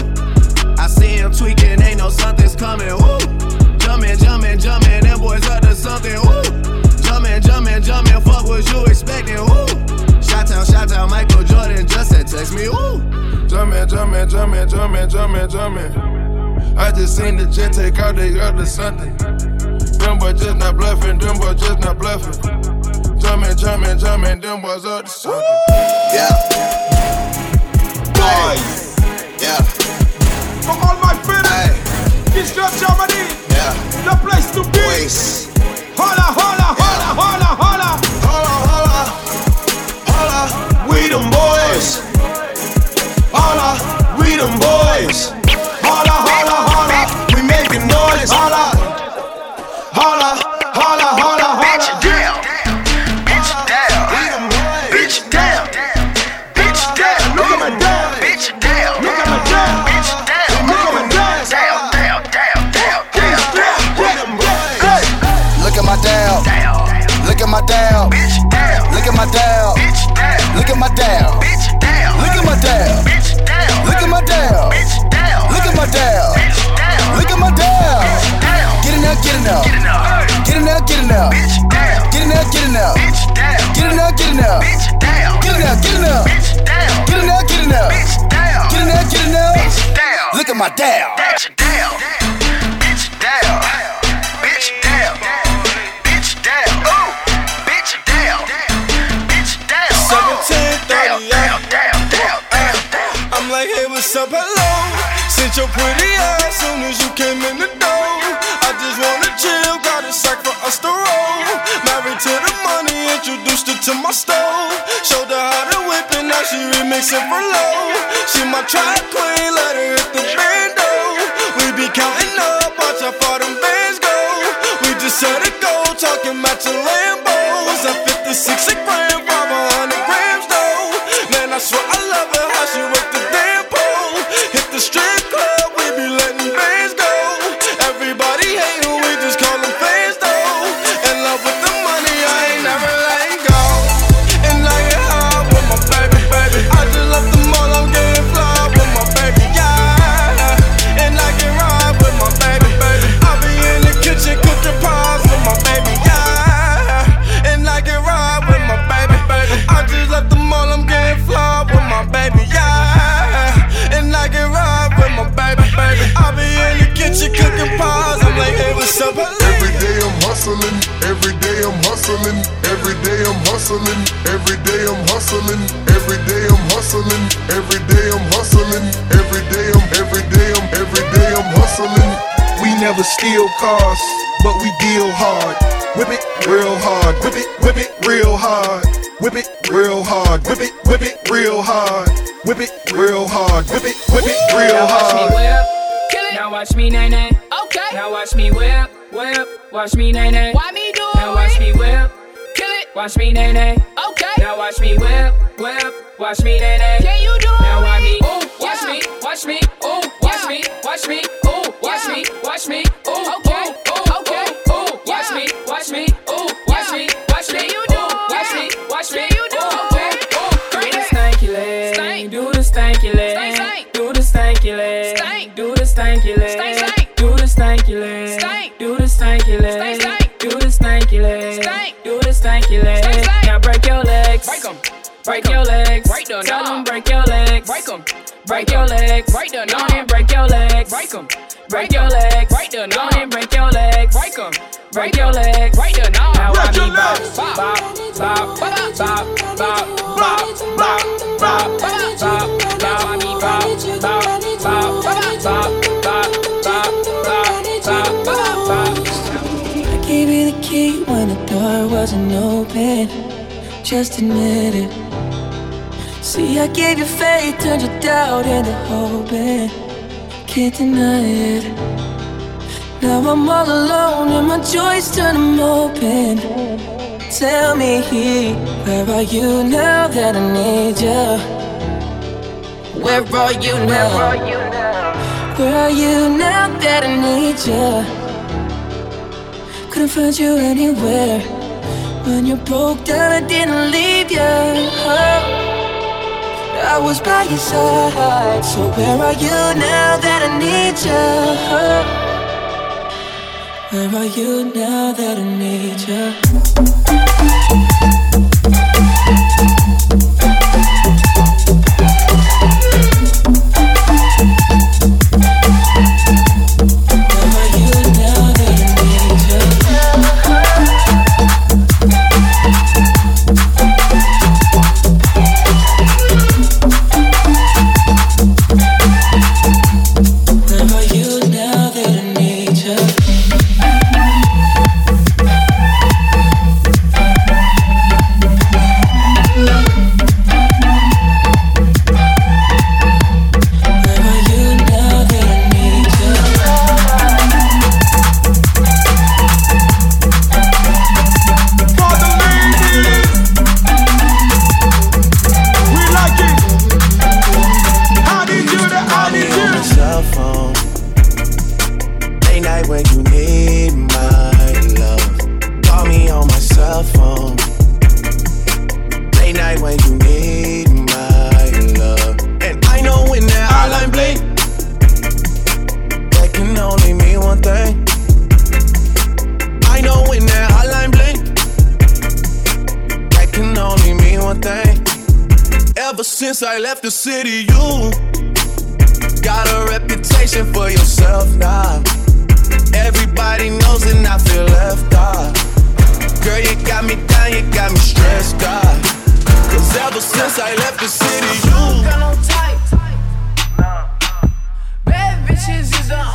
I 0.79 0.87
see 0.89 1.19
him 1.19 1.33
tweaking, 1.33 1.83
ain't 1.83 1.99
no 1.99 2.09
something's 2.09 2.57
coming. 2.57 2.89
Woo! 2.89 3.19
Jumpin', 3.79 4.19
jumpin', 4.19 4.59
jumpin', 4.59 5.05
them 5.05 5.19
boys 5.21 5.47
up 5.49 5.61
to 5.63 5.75
something. 5.75 6.19
Woo! 6.23 6.43
Jumpin', 7.03 7.43
jumpin', 7.43 7.83
jumpin', 7.83 8.21
fuck 8.23 8.47
what 8.47 8.67
you 8.73 8.85
expecting. 8.87 9.37
Woo! 9.37 9.67
Shout 10.23 10.51
out, 10.51 10.67
shout 10.67 10.93
out, 10.93 11.11
Michael 11.11 11.45
Jordan 11.45 11.87
just 11.87 12.11
said 12.11 12.27
text 12.27 12.55
me. 12.55 12.69
Woo! 12.69 13.01
Jumpin', 13.49 13.87
jumpin', 13.89 14.29
jumpin', 14.29 14.69
jumpin', 14.69 15.09
jumpin', 15.09 15.49
jumpin'. 15.51 16.77
I 16.79 16.91
just 16.91 17.17
seen 17.17 17.37
the 17.37 17.47
jet 17.47 17.73
take 17.75 17.99
out 17.99 18.17
they 18.17 18.41
other 18.41 18.65
something. 18.67 19.15
Them 19.99 20.19
boys 20.19 20.41
just 20.41 20.57
not 20.57 20.77
bluffing, 20.77 21.19
them 21.19 21.39
boys 21.39 21.61
just 21.61 21.81
not 21.81 21.99
bluffing. 21.99 22.33
Jumpin', 23.19 23.57
jumpin', 23.59 23.99
jumpin', 23.99 24.41
them 24.41 24.63
boys 24.63 24.87
up 24.87 25.05
to 25.05 25.11
something. 25.11 25.43
Yeah. 25.69 26.96
Boys! 28.27 28.97
Yeah. 29.41 29.61
For 30.67 30.75
all 30.85 30.97
my 31.07 31.15
friends, 31.27 31.79
this 32.35 32.53
club 32.53 32.73
Germany, 32.83 33.23
Yeah. 33.55 33.73
the 34.09 34.15
place 34.25 34.51
to 34.57 34.63
be. 34.75 34.81
Waste. 34.89 35.51
Holla, 35.97 36.27
holla, 36.39 36.69
holla, 36.81 37.09
holla, 37.21 37.51
holla. 37.63 37.91
Holla, 38.27 38.55
holla. 38.71 39.03
Holla. 40.11 40.43
We 40.89 41.09
them 41.13 41.27
boys. 41.31 41.87
Holla, 43.33 43.71
we 44.19 44.37
them 44.37 44.55
boys. 44.59 45.19
Holla, 45.87 46.11
holla. 46.11 46.26
at 70.77 70.81
my 70.81 70.95
dial. 70.95 71.41
Bitch, 71.41 71.81
down. 71.81 72.21
Look 72.21 72.37
at 72.37 72.45
my 72.45 72.57
dial. 72.61 73.01
Bitch, 73.09 73.33
down. 73.49 73.87
Look 73.89 73.97
at 73.97 74.09
my 74.09 74.21
dial. 74.21 74.69
Bitch, 74.71 74.93
down. 75.09 75.49
Look 75.49 75.65
at 75.65 75.75
my 75.75 75.87
dial. 75.89 76.35
Bitch, 76.37 76.61
down. 76.77 77.17
Look 77.17 77.31
at 77.33 77.39
my 77.39 77.51
dial. 77.57 78.01
Bitch, 78.05 78.27
down. 78.45 78.85
Get 78.85 79.01
it 79.01 79.09
up, 79.09 79.17
get 79.25 79.41
it 79.41 79.49
up. 79.49 79.65
Get 79.65 79.77
it 79.77 79.89
up. 79.89 80.05
Get 80.45 80.61
it 80.61 80.69
up, 80.69 80.85
get 80.85 81.01
it. 81.01 81.33
Bitch, 81.33 81.57
down. 81.73 82.13
Get 82.13 82.29
it 82.29 82.37
up, 82.37 82.53
get 82.53 82.69
it 82.69 82.77
up. 82.77 82.97
Bitch, 82.97 83.21
down. 83.33 83.73
Get 83.73 83.89
it 83.89 83.99
up, 83.99 84.17
get 84.17 84.37
it 84.37 84.45
up. 84.45 84.61
Bitch, 84.61 84.85
down. 85.01 85.41
Get 85.41 85.57
it 85.57 85.65
up, 85.65 85.81
get 85.81 85.97
it 85.97 86.05
up. 86.05 86.27
Bitch, 86.29 86.49
down. 86.69 87.07
Get 87.09 87.25
it 87.25 87.31
up, 87.33 87.49
get 87.49 87.65
it 87.65 87.73
up. 87.73 87.89
Bitch, 87.89 88.15
down. 88.29 88.69
Get 88.69 88.85
it 88.85 88.93
up, 88.93 89.05
get 89.09 89.29
it 89.29 89.35
up. 89.35 89.57
Bitch, 89.57 89.79
down. 89.97 90.29
Look 90.37 90.49
at 90.51 90.57
my 90.57 90.69
dial. 90.77 91.17
Bitch, 91.17 91.57
down. 91.57 91.96
Up, 104.17 104.33
hello? 104.33 104.73
Since 105.29 105.61
your 105.61 105.69
pretty 105.77 106.11
ass 106.17 106.57
soon 106.57 106.81
as 106.89 106.97
you 107.05 107.11
came 107.13 107.37
in 107.53 107.61
the 107.61 107.69
door. 107.77 108.13
I 108.65 108.73
just 108.81 108.97
wanna 108.97 109.31
chill, 109.37 109.77
got 109.85 110.09
a 110.09 110.13
sack 110.13 110.41
for 110.41 110.57
us 110.65 110.81
to 110.81 110.89
roll. 110.89 111.45
Married 111.85 112.21
to 112.25 112.33
the 112.33 112.53
money, 112.65 112.97
introduced 113.13 113.69
her 113.69 113.77
to 113.77 113.93
my 114.01 114.13
stove. 114.17 114.73
Showed 115.05 115.29
her 115.29 115.37
how 115.37 115.65
to 115.69 115.79
whip 115.89 116.09
it, 116.17 116.25
now 116.25 116.41
she 116.49 116.57
remixing 116.57 117.25
for 117.29 117.43
low. 117.45 117.77
She 118.33 118.41
my 118.49 118.65
track 118.65 119.05
queen, 119.13 119.51
let 119.53 119.77
her 119.77 120.01
hit 120.01 120.09
the 120.17 120.25
bando. 120.33 120.91
We 121.61 121.65
be 121.77 121.87
counting 121.93 122.37
up, 122.41 122.73
watch 122.81 123.05
how 123.05 123.13
far 123.21 123.45
them 123.45 123.53
bands 123.61 124.01
go. 124.01 124.17
We 124.81 124.97
just 124.97 125.21
set 125.21 125.45
a 125.45 125.53
goal, 125.61 125.93
talking 125.93 126.41
matching 126.41 126.73
Lambos. 126.73 127.06
Never 183.47 183.59
steal 183.59 183.79
cars, 183.79 184.01
but 184.43 184.55
we 184.63 184.71
deal 184.81 185.11
hard. 185.13 185.57
Whip 185.97 186.09
it 186.11 186.47
real 186.47 186.77
hard, 186.79 187.15
whip 187.23 187.35
it, 187.37 187.49
whip 187.63 187.77
it 187.77 188.07
real 188.07 188.37
hard. 188.37 188.85
Whip 189.21 189.35
it 189.35 189.71
real 189.71 190.03
hard, 190.03 190.47
whip 190.47 190.61
it, 190.61 190.73
whip 190.87 191.03
it 191.03 191.31
real 191.31 191.63
hard. 191.63 192.09
Whip 192.45 192.59
it 192.59 192.93
real 192.93 193.27
hard, 193.29 193.67
whip 193.67 193.85
it, 193.85 193.97
whip 194.11 194.25
it 194.27 194.39
real 194.53 194.75
Now 194.75 194.87
watch 194.87 195.15
me 195.15 195.37
whip. 195.37 195.67
Kill 196.11 196.25
it. 196.25 196.35
Now 196.35 196.51
watch 196.53 196.75
me 196.75 196.91
nae 196.91 197.09
nae. 197.09 197.31
Okay. 197.65 197.89
Now 197.93 198.11
watch 198.11 198.35
me 198.35 198.51
whip, 198.51 198.91
whip. 199.13 199.49
Watch 199.73 199.95
me 199.95 200.13
nae 200.13 200.31
nae. 200.31 200.53
Why 200.53 200.73
me 200.73 200.93
do 200.93 201.03
it? 201.03 201.17
Now 201.17 201.35
watch 201.35 201.59
me 201.59 201.73
whip. 201.73 202.13
Kill 202.55 202.71
it. 202.71 202.89
Watch 202.95 203.17
me 203.17 203.33
nae 203.33 203.53
nae. 203.53 203.86
Heart 261.51 261.91
wasn't 261.91 262.33
open. 262.33 263.09
Just 263.83 264.19
admit 264.19 264.75
it. 264.75 264.91
See, 266.25 266.59
I 266.59 266.67
gave 266.67 266.99
you 266.99 267.05
faith, 267.05 267.59
turned 267.61 267.83
your 267.83 268.01
doubt 268.01 268.47
into 268.47 268.73
hope, 268.89 269.31
can't 270.49 270.75
deny 270.75 271.23
it. 271.23 271.65
Now 273.01 273.21
I'm 273.31 273.49
all 273.49 273.65
alone, 273.65 274.29
and 274.33 274.49
my 274.49 274.59
joys 274.59 275.11
turn 275.15 275.35
them 275.35 275.61
open. 275.61 276.39
Tell 277.31 277.77
me, 277.77 278.01
where 278.85 279.09
are 279.11 279.23
you 279.23 279.63
now 279.65 280.09
that 280.09 280.35
I 280.35 280.41
need 280.53 281.01
you? 281.01 281.39
Where 283.03 283.23
are 283.23 283.53
you 283.53 283.75
now? 283.87 284.09
Where 285.59 285.77
are 285.77 285.91
you 285.91 286.29
now 286.37 286.69
that 286.79 287.05
I 287.05 287.07
need 287.17 287.59
you? 287.67 288.16
Couldn't 289.97 290.11
find 290.11 290.39
you 290.39 290.59
anywhere. 290.59 291.41
When 292.27 292.45
you 292.45 292.57
broke 292.57 293.03
down, 293.07 293.33
I 293.33 293.41
didn't 293.41 293.91
leave 293.91 294.31
you. 294.31 294.39
I 296.93 296.99
was 297.03 297.19
by 297.19 297.45
your 297.45 297.57
side. 297.57 298.63
So 298.63 298.91
where 298.91 299.23
are 299.25 299.33
you 299.33 299.49
now 299.49 300.19
that 300.19 300.43
I 300.49 300.59
need 300.59 300.99
you? 301.01 301.17
Where 303.91 304.15
are 304.21 304.27
you 304.27 304.65
now 304.75 305.13
that 305.13 305.39
I 305.39 305.43
need 305.65 306.01
you? 306.07 306.35
This 405.67 405.91
is 405.99 406.09
the 406.09 406.26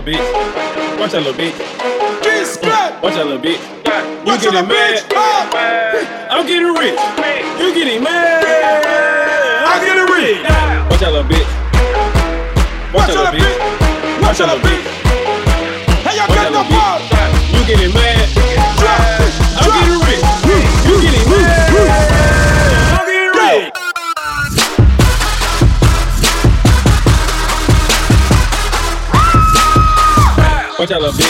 little 0.00 0.12
bitch. 0.12 0.98
Watch 0.98 1.12
that 1.12 1.22
little 1.22 1.34
bitch. 1.34 1.56
Watch 3.02 3.14
that 3.14 3.26
little 3.26 3.38
bitch. 3.38 3.60
You 4.26 4.38
getting 4.38 4.68
mad? 4.68 5.04
I'm 6.30 6.46
getting 6.46 6.72
rich. 6.74 6.98
You 7.60 7.74
getting 7.74 8.02
mad? 8.02 8.44
I'm 9.66 9.80
getting 9.84 10.08
rich. 10.14 10.40
Watch 10.88 11.00
that 11.00 11.12
little 11.12 11.28
bitch. 11.28 11.48
Watch 12.94 13.08
that 13.08 13.16
little 13.16 13.32
bitch. 13.34 13.58
Watch 14.22 14.38
that 14.38 14.48
little 14.48 14.64
bitch. 14.64 14.84
Hey, 16.00 16.18
I 16.18 16.26
got 16.28 16.48
the 16.48 16.64
ball. 16.70 17.00
You 17.52 17.66
getting 17.66 17.92
mad? 17.94 18.29
television. 30.90 31.29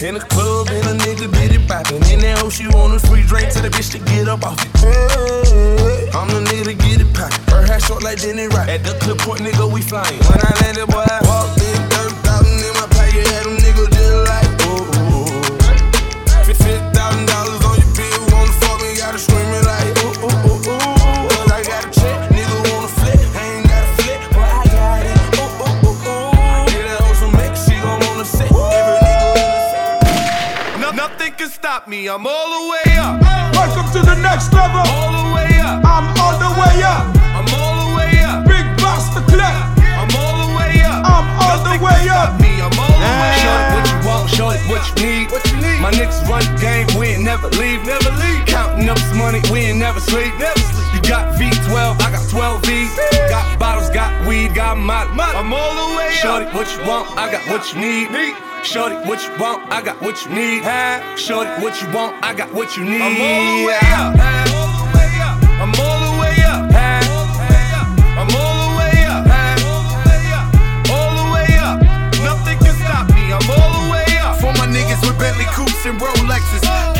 In 0.00 0.14
the 0.14 0.20
club, 0.20 0.68
and 0.70 0.86
a 0.86 1.04
nigga 1.04 1.28
did 1.32 1.56
it 1.56 1.66
poppin'. 1.66 2.07
we 49.52 49.60
ain't 49.60 49.78
never 49.78 50.00
sleep. 50.00 50.32
Never 50.38 50.58
sleep. 50.58 50.94
You 50.94 51.02
got 51.02 51.34
V12, 51.36 52.00
I 52.00 52.10
got 52.10 52.28
12 52.30 52.64
V. 52.64 52.88
Got 53.28 53.58
bottles, 53.58 53.90
got 53.90 54.26
weed, 54.26 54.54
got 54.54 54.78
money. 54.78 55.10
I'm 55.20 55.52
all 55.52 55.74
the 55.74 55.96
way 55.96 56.10
Shorty, 56.12 56.46
what 56.56 56.66
you 56.72 56.80
want? 56.88 57.06
I 57.18 57.30
got 57.30 57.44
what 57.48 57.72
you 57.72 57.80
need. 57.80 58.10
need. 58.10 58.34
Shorty, 58.64 58.96
what 59.08 59.20
you 59.22 59.30
want? 59.38 59.70
I 59.70 59.82
got 59.82 60.00
what 60.00 60.24
you 60.24 60.32
need. 60.32 60.62
Huh? 60.64 61.16
Shorty, 61.16 61.50
what 61.62 61.80
you 61.80 61.88
want? 61.92 62.16
I 62.24 62.32
got 62.34 62.52
what 62.54 62.76
you 62.76 62.84
need. 62.84 63.02
I'm 63.02 63.20
all 63.20 63.44
the 63.52 63.66
way 63.68 63.78
up. 63.92 64.16
I'm 65.60 65.74
all 65.76 66.00
the 66.08 66.20
way 66.20 66.34
up. 66.48 66.64
I'm 68.16 68.30
all 68.32 68.56
the 68.64 68.72
way 68.80 68.96
up. 69.12 69.28
All 70.88 71.12
the 71.20 71.26
way 71.36 71.48
up. 71.60 71.76
Nothing 72.24 72.58
can 72.64 72.74
stop 72.80 73.12
me. 73.12 73.28
I'm 73.28 73.44
all 73.44 73.70
the 73.76 73.92
way 73.92 74.08
up. 74.24 74.40
For 74.40 74.52
my 74.56 74.66
niggas 74.66 75.04
with 75.04 75.18
Bentley 75.18 75.44
coupes 75.52 75.84
and 75.84 76.00
Rolexes 76.00 76.87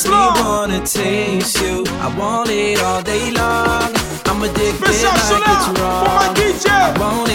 small. 0.00 0.34
We 0.34 0.40
wanna 0.40 0.80
taste 0.86 1.60
you. 1.60 1.84
I 2.00 2.08
want 2.16 2.50
it 2.50 2.80
all 2.82 3.02
day 3.02 3.30
long. 3.30 3.92
I'm 4.26 4.42
addicted 4.42 4.80
like 4.80 5.44
it's 5.54 5.68
wrong. 5.80 6.04
For 6.04 6.14
my 6.20 6.32
DJ. 6.36 7.29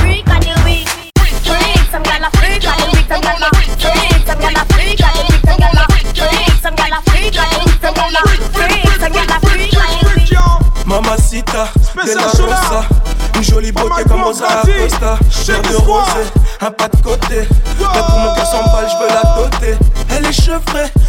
Freak, 0.00 0.28
and 0.28 0.42
the 0.44 0.54
weak. 0.64 0.88
Freak, 1.44 1.78
some 1.90 2.02
gyal 2.02 2.26
a 2.26 2.30
freak, 2.38 2.64
and 2.64 2.80
the 2.80 2.86
weak. 2.92 3.06
Some 3.08 3.20
gyal 3.20 3.42
a 3.42 3.48
freak, 3.54 3.70
some 4.26 4.38
gyal 4.40 4.56
a 4.56 4.64
freak, 4.72 5.00
and 5.00 5.14
the 5.18 5.24
weak. 5.24 5.44
Some 5.44 5.58
gyal 5.58 5.78
a 5.78 6.20
freak, 6.22 6.54
some 6.62 6.74
gyal 6.76 6.94
a 6.94 7.00
freak, 7.10 7.36
and 7.36 7.50
the 7.50 7.58
weak. 7.64 7.78
Some 7.80 7.94
gyal 7.94 8.14
a 8.14 8.22
freak, 8.54 8.86
some 9.00 9.12
gyal 9.12 9.30
a 9.30 9.38
freak, 9.44 9.74
and 9.74 10.00
the 10.00 10.12
weak. 10.16 10.86
Mamacita, 10.86 11.64
de 12.04 12.14
la 12.14 12.26
rosa. 12.26 12.80
Une 13.36 13.42
jolie 13.42 13.72
beauté 13.72 14.04
comme 14.08 14.22
Rosa 14.22 14.46
Acosta. 14.60 15.18
De 15.48 15.76
rosé, 15.76 16.24
un 16.60 16.70
pas 16.70 16.88
de 16.88 16.96
côté. 17.02 17.48
Là 17.80 18.02
pour 18.06 18.18
mon 18.18 18.34
cœur 18.34 18.46
s'emballe, 18.46 18.88
je 18.88 18.96
veux 19.02 19.08
la 19.08 19.22
doter 19.36 19.76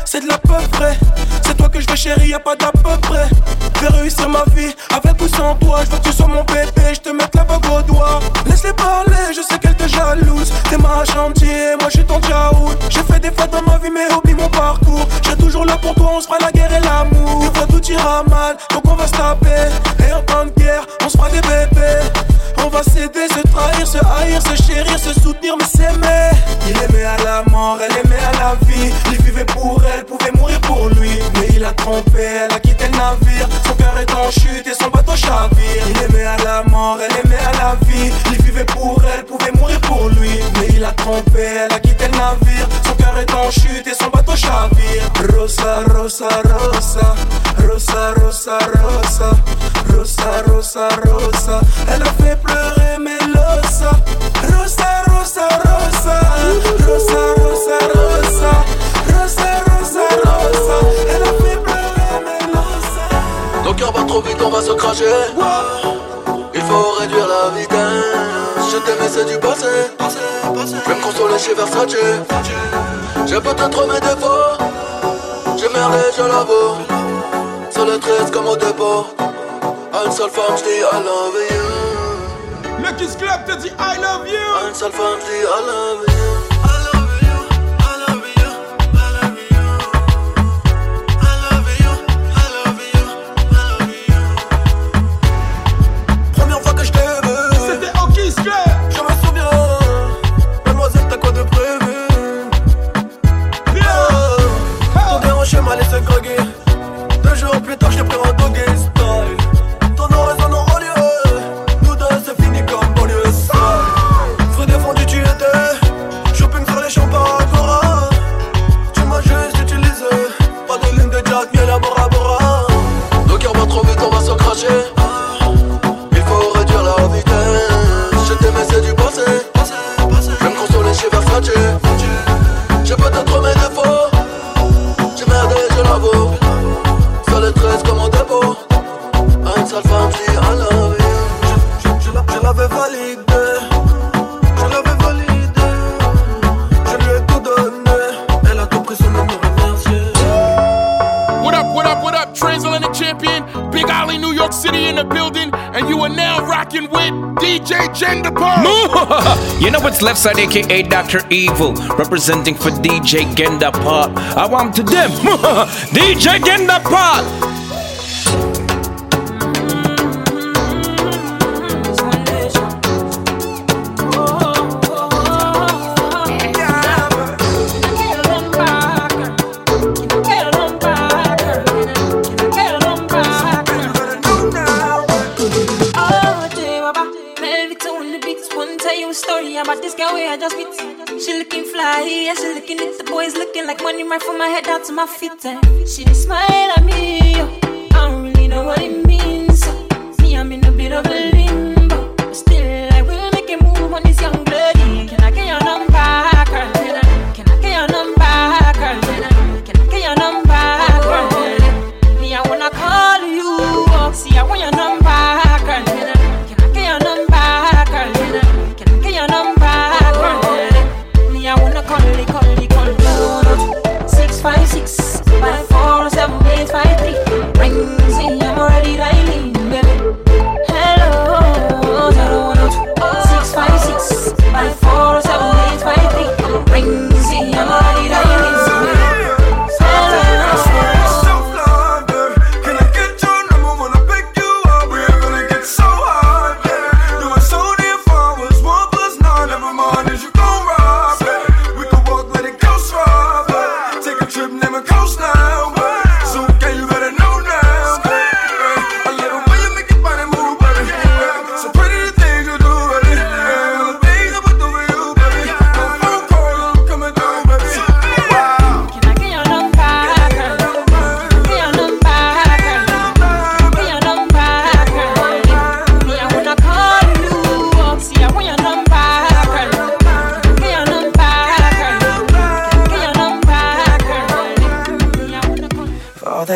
C'est 0.06 0.22
de 0.22 0.28
la 0.28 0.38
peu 0.38 0.54
vrai 0.78 0.98
C'est 1.42 1.58
toi 1.58 1.68
que 1.68 1.82
je 1.82 1.90
veux 1.90 1.96
chérie, 1.96 2.30
y'a 2.30 2.40
pas 2.40 2.56
d'à 2.56 2.72
peu 2.72 2.98
près. 3.02 3.28
Fais 3.76 3.88
réussir 3.88 4.30
ma 4.30 4.44
vie, 4.56 4.74
avec 4.94 5.20
ou 5.20 5.28
sans 5.28 5.56
toi. 5.56 5.80
Je 5.84 5.92
veux 5.92 5.98
que 5.98 6.04
tu 6.04 6.14
sois 6.14 6.28
mon 6.28 6.44
bébé, 6.44 6.94
je 6.94 7.00
te 7.00 7.10
mette 7.10 7.34
la 7.34 7.44
bague 7.44 7.66
au 7.66 7.82
doigt. 7.82 8.20
Laisse-les 8.46 8.74
parler, 8.74 9.34
je 9.36 9.42
sais 9.42 9.58
qu'elle 9.60 9.76
te 9.76 9.88
jalouse. 9.88 10.54
T'es 10.70 10.78
ma 10.78 11.04
chantier, 11.06 11.76
moi 11.80 11.90
je 11.90 11.98
suis 11.98 12.06
ton 12.06 12.22
jaout 12.22 12.76
J'ai 12.90 13.02
fait 13.02 13.20
des 13.20 13.32
fois 13.32 13.48
dans 13.48 13.64
ma 13.64 13.78
vie 13.80 13.90
mais 13.90 14.14
oublie 14.14 14.36
mon 14.36 14.50
parcours. 14.50 15.08
J'ai 15.24 15.36
toujours 15.36 15.66
là 15.66 15.78
pour 15.78 15.96
toi, 15.96 16.12
on 16.18 16.22
se 16.22 16.28
fera 16.28 16.38
la 16.40 16.52
guerre 16.52 16.72
et 16.72 16.82
l'amour. 16.82 17.52
Des 17.52 17.74
tout 17.74 17.92
ira 17.92 18.24
mal, 18.30 18.56
donc 18.72 18.84
on 18.86 18.96
va 18.96 19.08
se 19.08 19.12
taper. 19.12 19.72
Et 20.08 20.14
en 20.14 20.22
temps 20.22 20.46
de 20.46 20.62
guerre, 20.62 20.86
on 21.04 21.10
se 21.10 21.18
fera 21.18 21.30
des 21.30 21.42
bébés 21.42 22.35
Se 22.84 23.42
trahir, 23.42 23.88
se 23.88 23.98
haïr, 23.98 24.42
se 24.42 24.62
chérir, 24.64 25.00
se 25.00 25.14
soutenir 25.22 25.56
mais 25.58 25.66
s'aimer. 25.66 26.30
Il 26.68 26.76
aimait 26.76 27.06
à 27.06 27.16
la 27.24 27.44
mort, 27.50 27.80
elle 27.82 28.06
aimait 28.06 28.22
à 28.22 28.32
la 28.34 28.56
vie. 28.68 28.92
Il 29.12 29.24
vivait 29.24 29.46
pour 29.46 29.82
elle, 29.86 30.04
pouvait 30.04 30.32
mourir 30.32 30.60
pour 30.60 30.90
lui. 30.90 31.12
Mais 31.36 31.48
il 31.56 31.64
a 31.64 31.72
trompé, 31.72 32.22
elle 32.22 32.54
a 32.54 32.60
quitté 32.60 32.88
le 32.88 32.98
navire. 32.98 33.48
Son 33.66 33.74
cœur 33.76 33.98
est 33.98 34.12
en 34.14 34.30
chute 34.30 34.68
et 34.68 34.74
son 34.74 34.90
bateau 34.90 35.16
chavire. 35.16 35.84
Il 35.90 36.04
aimait 36.04 36.26
à 36.26 36.38
la 36.44 36.64
mort, 36.64 36.98
elle 37.02 37.26
aimait 37.26 37.44
à 37.46 37.54
la 37.54 37.76
vie. 37.88 38.12
Il 38.32 38.44
vivait 38.44 38.66
pour 38.66 39.02
elle, 39.06 39.24
pouvait 39.24 39.52
mourir 39.54 39.80
pour 39.80 40.10
lui. 40.10 40.32
Mais 40.60 40.68
il 40.76 40.84
a 40.84 40.92
trompé, 40.92 41.48
elle 41.66 41.74
a 41.74 41.80
quitté 41.80 42.08
le 42.08 42.18
navire. 42.18 42.68
Son 42.86 42.94
cœur 42.96 43.18
est 43.18 43.34
en 43.34 43.50
chute 43.52 43.88
et 43.88 43.94
son 43.94 44.10
bateau 44.10 44.36
chavire. 44.36 45.04
Rosa, 45.34 45.80
Rosa, 45.96 46.28
Rosa. 46.44 47.16
Rosa, 47.58 48.14
Rosa, 48.20 48.60
Rosa 48.84 49.32
Rosa, 50.06 50.44
Rosa, 50.46 50.88
Rosa 51.04 51.62
Elle 51.92 52.04
a 52.04 52.06
fait 52.06 52.38
pleurer 52.40 53.00
Melosa 53.00 53.90
Rosa, 54.54 54.86
Rosa, 55.10 55.48
Rosa 55.66 56.20
Rosa, 56.86 57.22
Rosa, 57.48 57.74
Rosa 57.74 57.80
Rosa, 59.10 59.46
Rosa, 59.66 60.06
Rosa 60.24 60.78
Elle 61.10 61.24
a 61.24 61.34
fait 61.42 61.58
pleurer 61.58 62.20
Melosa 62.24 63.64
Ton 63.64 63.74
cœur 63.74 63.92
bat 63.94 64.04
trop 64.08 64.22
vite, 64.22 64.38
on 64.46 64.50
va 64.52 64.62
se 64.62 64.74
cracher. 64.74 65.06
Il 66.54 66.62
faut 66.62 66.92
réduire 67.00 67.28
la 67.28 67.60
vitesse. 67.60 68.70
Je 68.72 68.78
t'aimais, 68.78 69.10
c'est 69.12 69.26
du 69.26 69.40
passé. 69.40 69.90
Je 70.54 70.88
vais 70.88 70.96
me 70.98 71.02
consoler 71.02 71.40
chez 71.40 71.56
Versace. 71.56 71.96
J'ai 73.26 73.42
peut-être 73.42 73.88
mes 73.88 74.00
défauts. 74.00 74.64
J'ai 75.58 75.70
merdé, 75.70 75.98
je 76.16 76.22
l'avoue. 76.22 76.76
Sur 77.72 77.86
le 77.88 77.98
13 77.98 78.30
comme 78.32 78.46
au 78.46 78.56
dépôt. 78.56 79.08
Une 80.04 80.12
seule 80.12 80.30
femme, 80.30 80.58
je 80.58 80.64
dis 80.64 80.70
I 80.70 81.00
love 81.04 81.36
you. 81.52 81.64
Le 82.84 82.92
Kiss 82.98 83.16
Club 83.16 83.46
te 83.48 83.54
dit 83.62 83.72
I 83.80 83.98
love 84.02 84.28
you. 84.28 84.68
Une 84.68 84.76
seule 84.76 84.92
femme, 84.92 85.20
je 85.22 85.26
dis 85.26 85.38
I 85.40 85.62
love 85.66 86.04
you. 86.08 86.16
Première 96.34 96.62
fois 96.62 96.74
que 96.74 96.84
je 96.84 96.92
it's 159.96 160.02
left 160.02 160.20
side, 160.20 160.38
aka 160.40 160.84
Dr. 160.84 161.22
Evil, 161.30 161.74
representing 161.98 162.54
for 162.54 162.70
DJ 162.70 163.24
Genda 163.34 163.72
Pop. 163.72 164.12
I 164.36 164.46
want 164.46 164.76
to 164.76 164.84
them, 164.84 165.10
DJ 165.96 166.38
Genda 166.40 166.84
Pop. 166.84 167.55
profiter. 195.06 195.65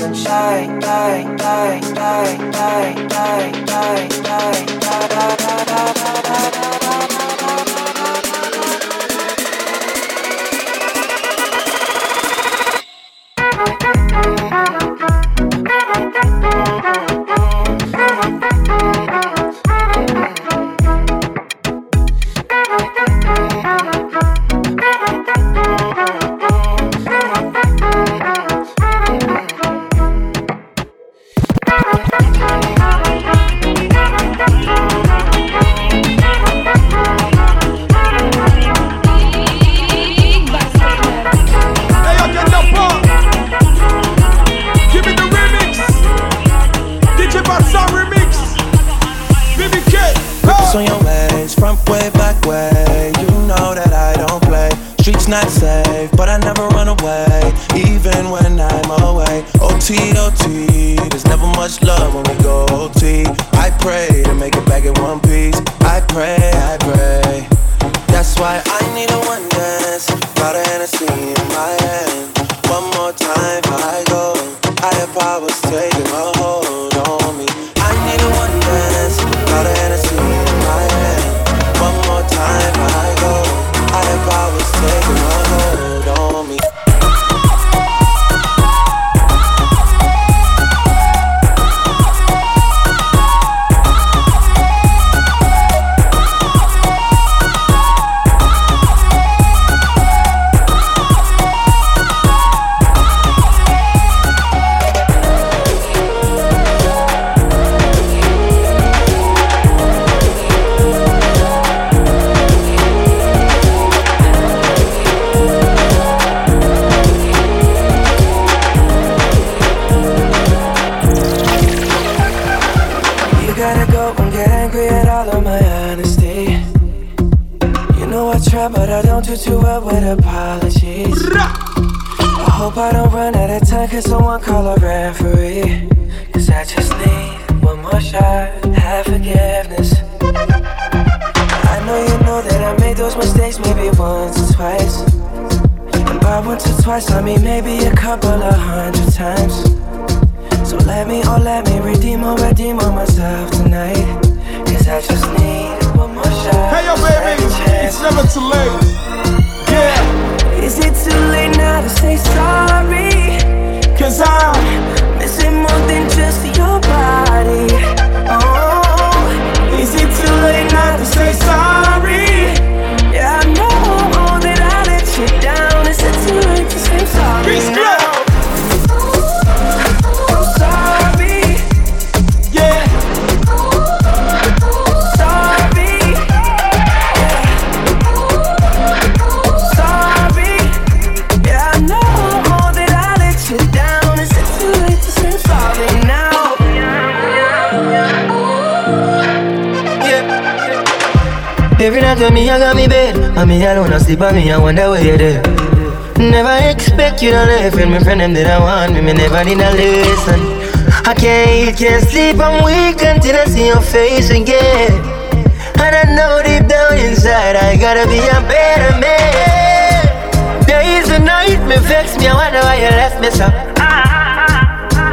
and 0.00 0.16
shy 0.16 0.66
die 0.80 1.22
die 1.42 1.80
die 1.80 2.36
die 2.54 2.78
die 2.78 2.98
die 3.08 4.08
die 4.08 4.08
die 4.08 5.06
die 5.06 5.28
Hey, 6.30 6.57
OT, 59.88 60.18
OT, 60.18 60.96
there's 61.08 61.24
never 61.24 61.46
much 61.46 61.82
love 61.82 62.14
when 62.14 62.22
we 62.24 62.42
go 62.42 62.66
OT. 62.68 63.24
I 63.54 63.70
pray 63.80 64.22
to 64.24 64.34
make 64.34 64.54
it 64.54 64.66
back 64.66 64.84
in 64.84 64.92
one 65.02 65.18
piece. 65.18 65.58
I 65.80 66.02
pray, 66.08 66.36
I 66.36 66.76
pray. 66.78 67.48
That's 68.08 68.38
why 68.38 68.62
I 68.66 68.94
need 68.94 69.10
a 69.10 69.18
one 69.20 69.48
dance. 69.48 70.10
Got 70.34 70.56
a 70.56 70.68
Hennessy 70.68 71.06
in 71.06 71.48
my 71.48 71.74
hand. 71.80 72.38
One 72.68 72.84
more 72.98 73.12
time 73.12 73.62
I 73.64 74.04
go. 74.08 74.57
Can 133.98 134.10
someone 134.10 134.40
call 134.40 134.64
a 134.64 134.76
referee? 134.76 135.88
Cause 136.32 136.48
I 136.50 136.62
just 136.62 136.92
need 136.98 137.64
one 137.64 137.82
more 137.82 138.00
shot. 138.00 138.64
Have 138.76 139.06
forgiveness. 139.06 139.92
I 140.22 141.82
know 141.84 141.98
you 142.06 142.16
know 142.24 142.40
that 142.40 142.62
I 142.62 142.78
made 142.78 142.96
those 142.96 143.16
mistakes 143.16 143.58
maybe 143.58 143.90
once 143.98 144.38
or 144.38 144.54
twice. 144.54 145.00
And 146.10 146.20
by 146.20 146.38
once 146.46 146.64
or 146.70 146.80
twice, 146.80 147.10
I 147.10 147.20
mean 147.22 147.42
maybe 147.42 147.86
a 147.86 147.92
couple 147.96 148.40
of 148.40 148.54
hundred. 148.54 148.97
alone, 203.64 203.92
I 203.92 203.98
sleep 203.98 204.20
on 204.20 204.34
me, 204.34 204.50
I 204.50 204.58
wonder 204.58 204.90
where 204.90 205.04
you're 205.04 205.18
there. 205.18 205.42
Never 206.18 206.58
expect 206.68 207.22
you 207.22 207.30
to 207.30 207.44
leave, 207.46 207.74
and 207.78 207.90
my 207.90 208.00
friend 208.00 208.20
them 208.20 208.34
didn't 208.34 208.60
want 208.60 208.92
me, 208.92 209.00
me 209.00 209.12
never 209.12 209.44
did 209.44 209.60
a 209.60 209.70
listen. 209.72 210.40
I 211.06 211.14
can't 211.14 211.50
eat, 211.50 211.76
can't 211.78 212.02
sleep, 212.04 212.38
I'm 212.40 212.64
weak 212.64 213.00
until 213.02 213.36
I 213.36 213.44
see 213.46 213.68
your 213.68 213.80
face 213.80 214.30
again. 214.30 214.92
And 215.78 215.94
I 215.94 216.04
know 216.18 216.42
deep 216.42 216.68
down 216.68 216.98
inside, 216.98 217.56
I 217.56 217.76
gotta 217.76 218.06
be 218.10 218.18
a 218.18 218.40
better 218.50 218.98
man. 218.98 220.66
Days 220.66 221.08
and 221.10 221.24
nights, 221.24 221.62
me 221.70 221.78
vex 221.86 222.18
me, 222.18 222.26
I 222.26 222.34
wonder 222.34 222.60
why 222.60 222.76
you 222.82 222.90
left 222.98 223.20
me 223.22 223.30
sir. 223.30 223.50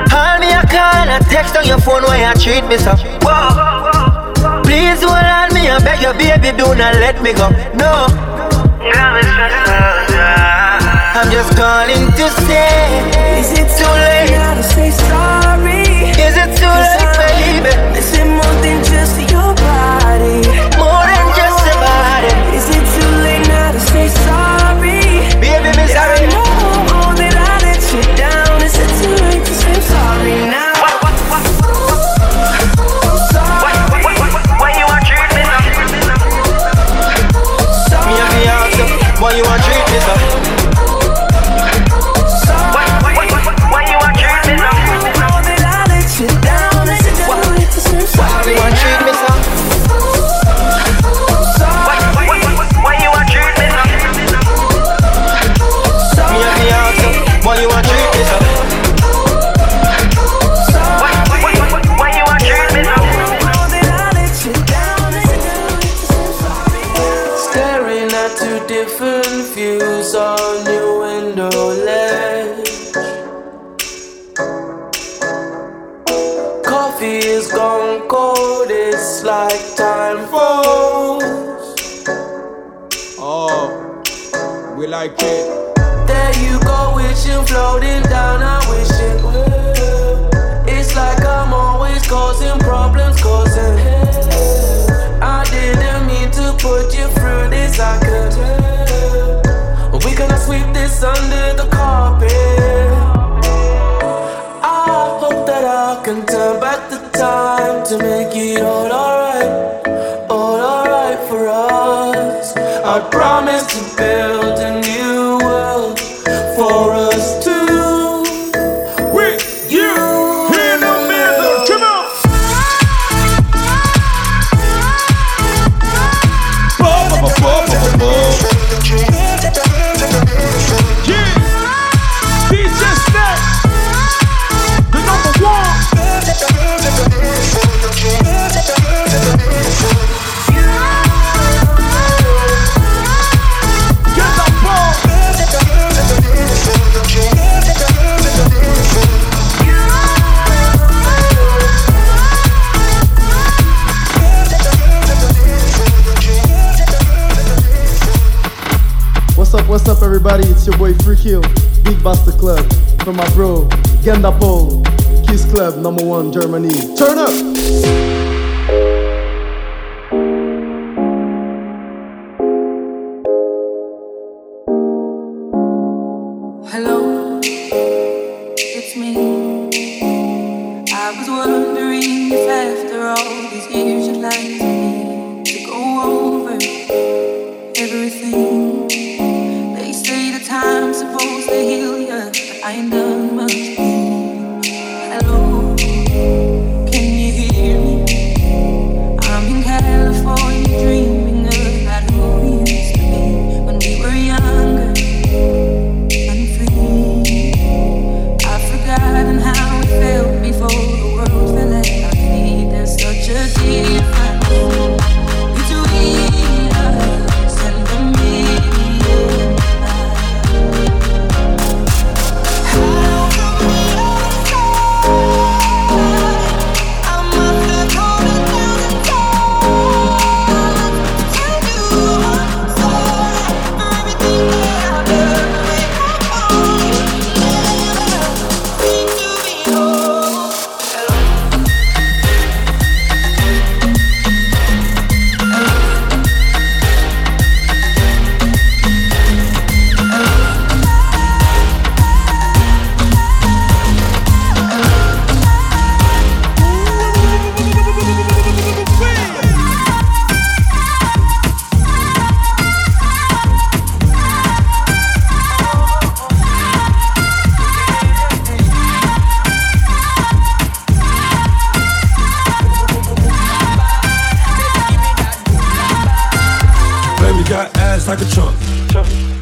Call 0.10 0.39
me 0.39 0.50
a 0.52 0.66
call, 0.66 1.06
I 1.06 1.20
text 1.30 1.56
on 1.56 1.66
your 1.66 1.80
phone, 1.80 2.04
why 2.04 2.18
you 2.26 2.34
treat 2.41 2.66
me 2.68 2.78
sir? 2.78 2.98
Whoa. 3.22 4.64
Please 4.64 5.02
hold 5.06 5.22
on 5.22 5.54
me, 5.54 5.70
I 5.70 5.78
beg 5.86 6.02
you, 6.02 6.14
baby, 6.18 6.58
do 6.58 6.74
not 6.74 6.96
let 6.96 7.22
me 7.22 7.32
go. 7.34 7.50
No. 7.78 8.35
I'm 11.18 11.32
just 11.32 11.58
calling 11.58 12.12
to 12.12 12.30
say, 12.46 13.02
is 13.40 13.52
it 13.54 13.68
too 13.78 13.90
late? 13.90 14.30
to 14.30 14.64
say 14.64 14.92
sorry. 14.92 15.45
Club 162.46 162.74
from 163.04 163.16
my 163.16 163.28
bro, 163.34 163.68
Genda 164.04 164.32
Kiss 165.26 165.50
Club 165.50 165.82
number 165.82 166.06
one 166.06 166.32
Germany. 166.32 166.96
Turn 166.96 167.18
up! 167.18 168.24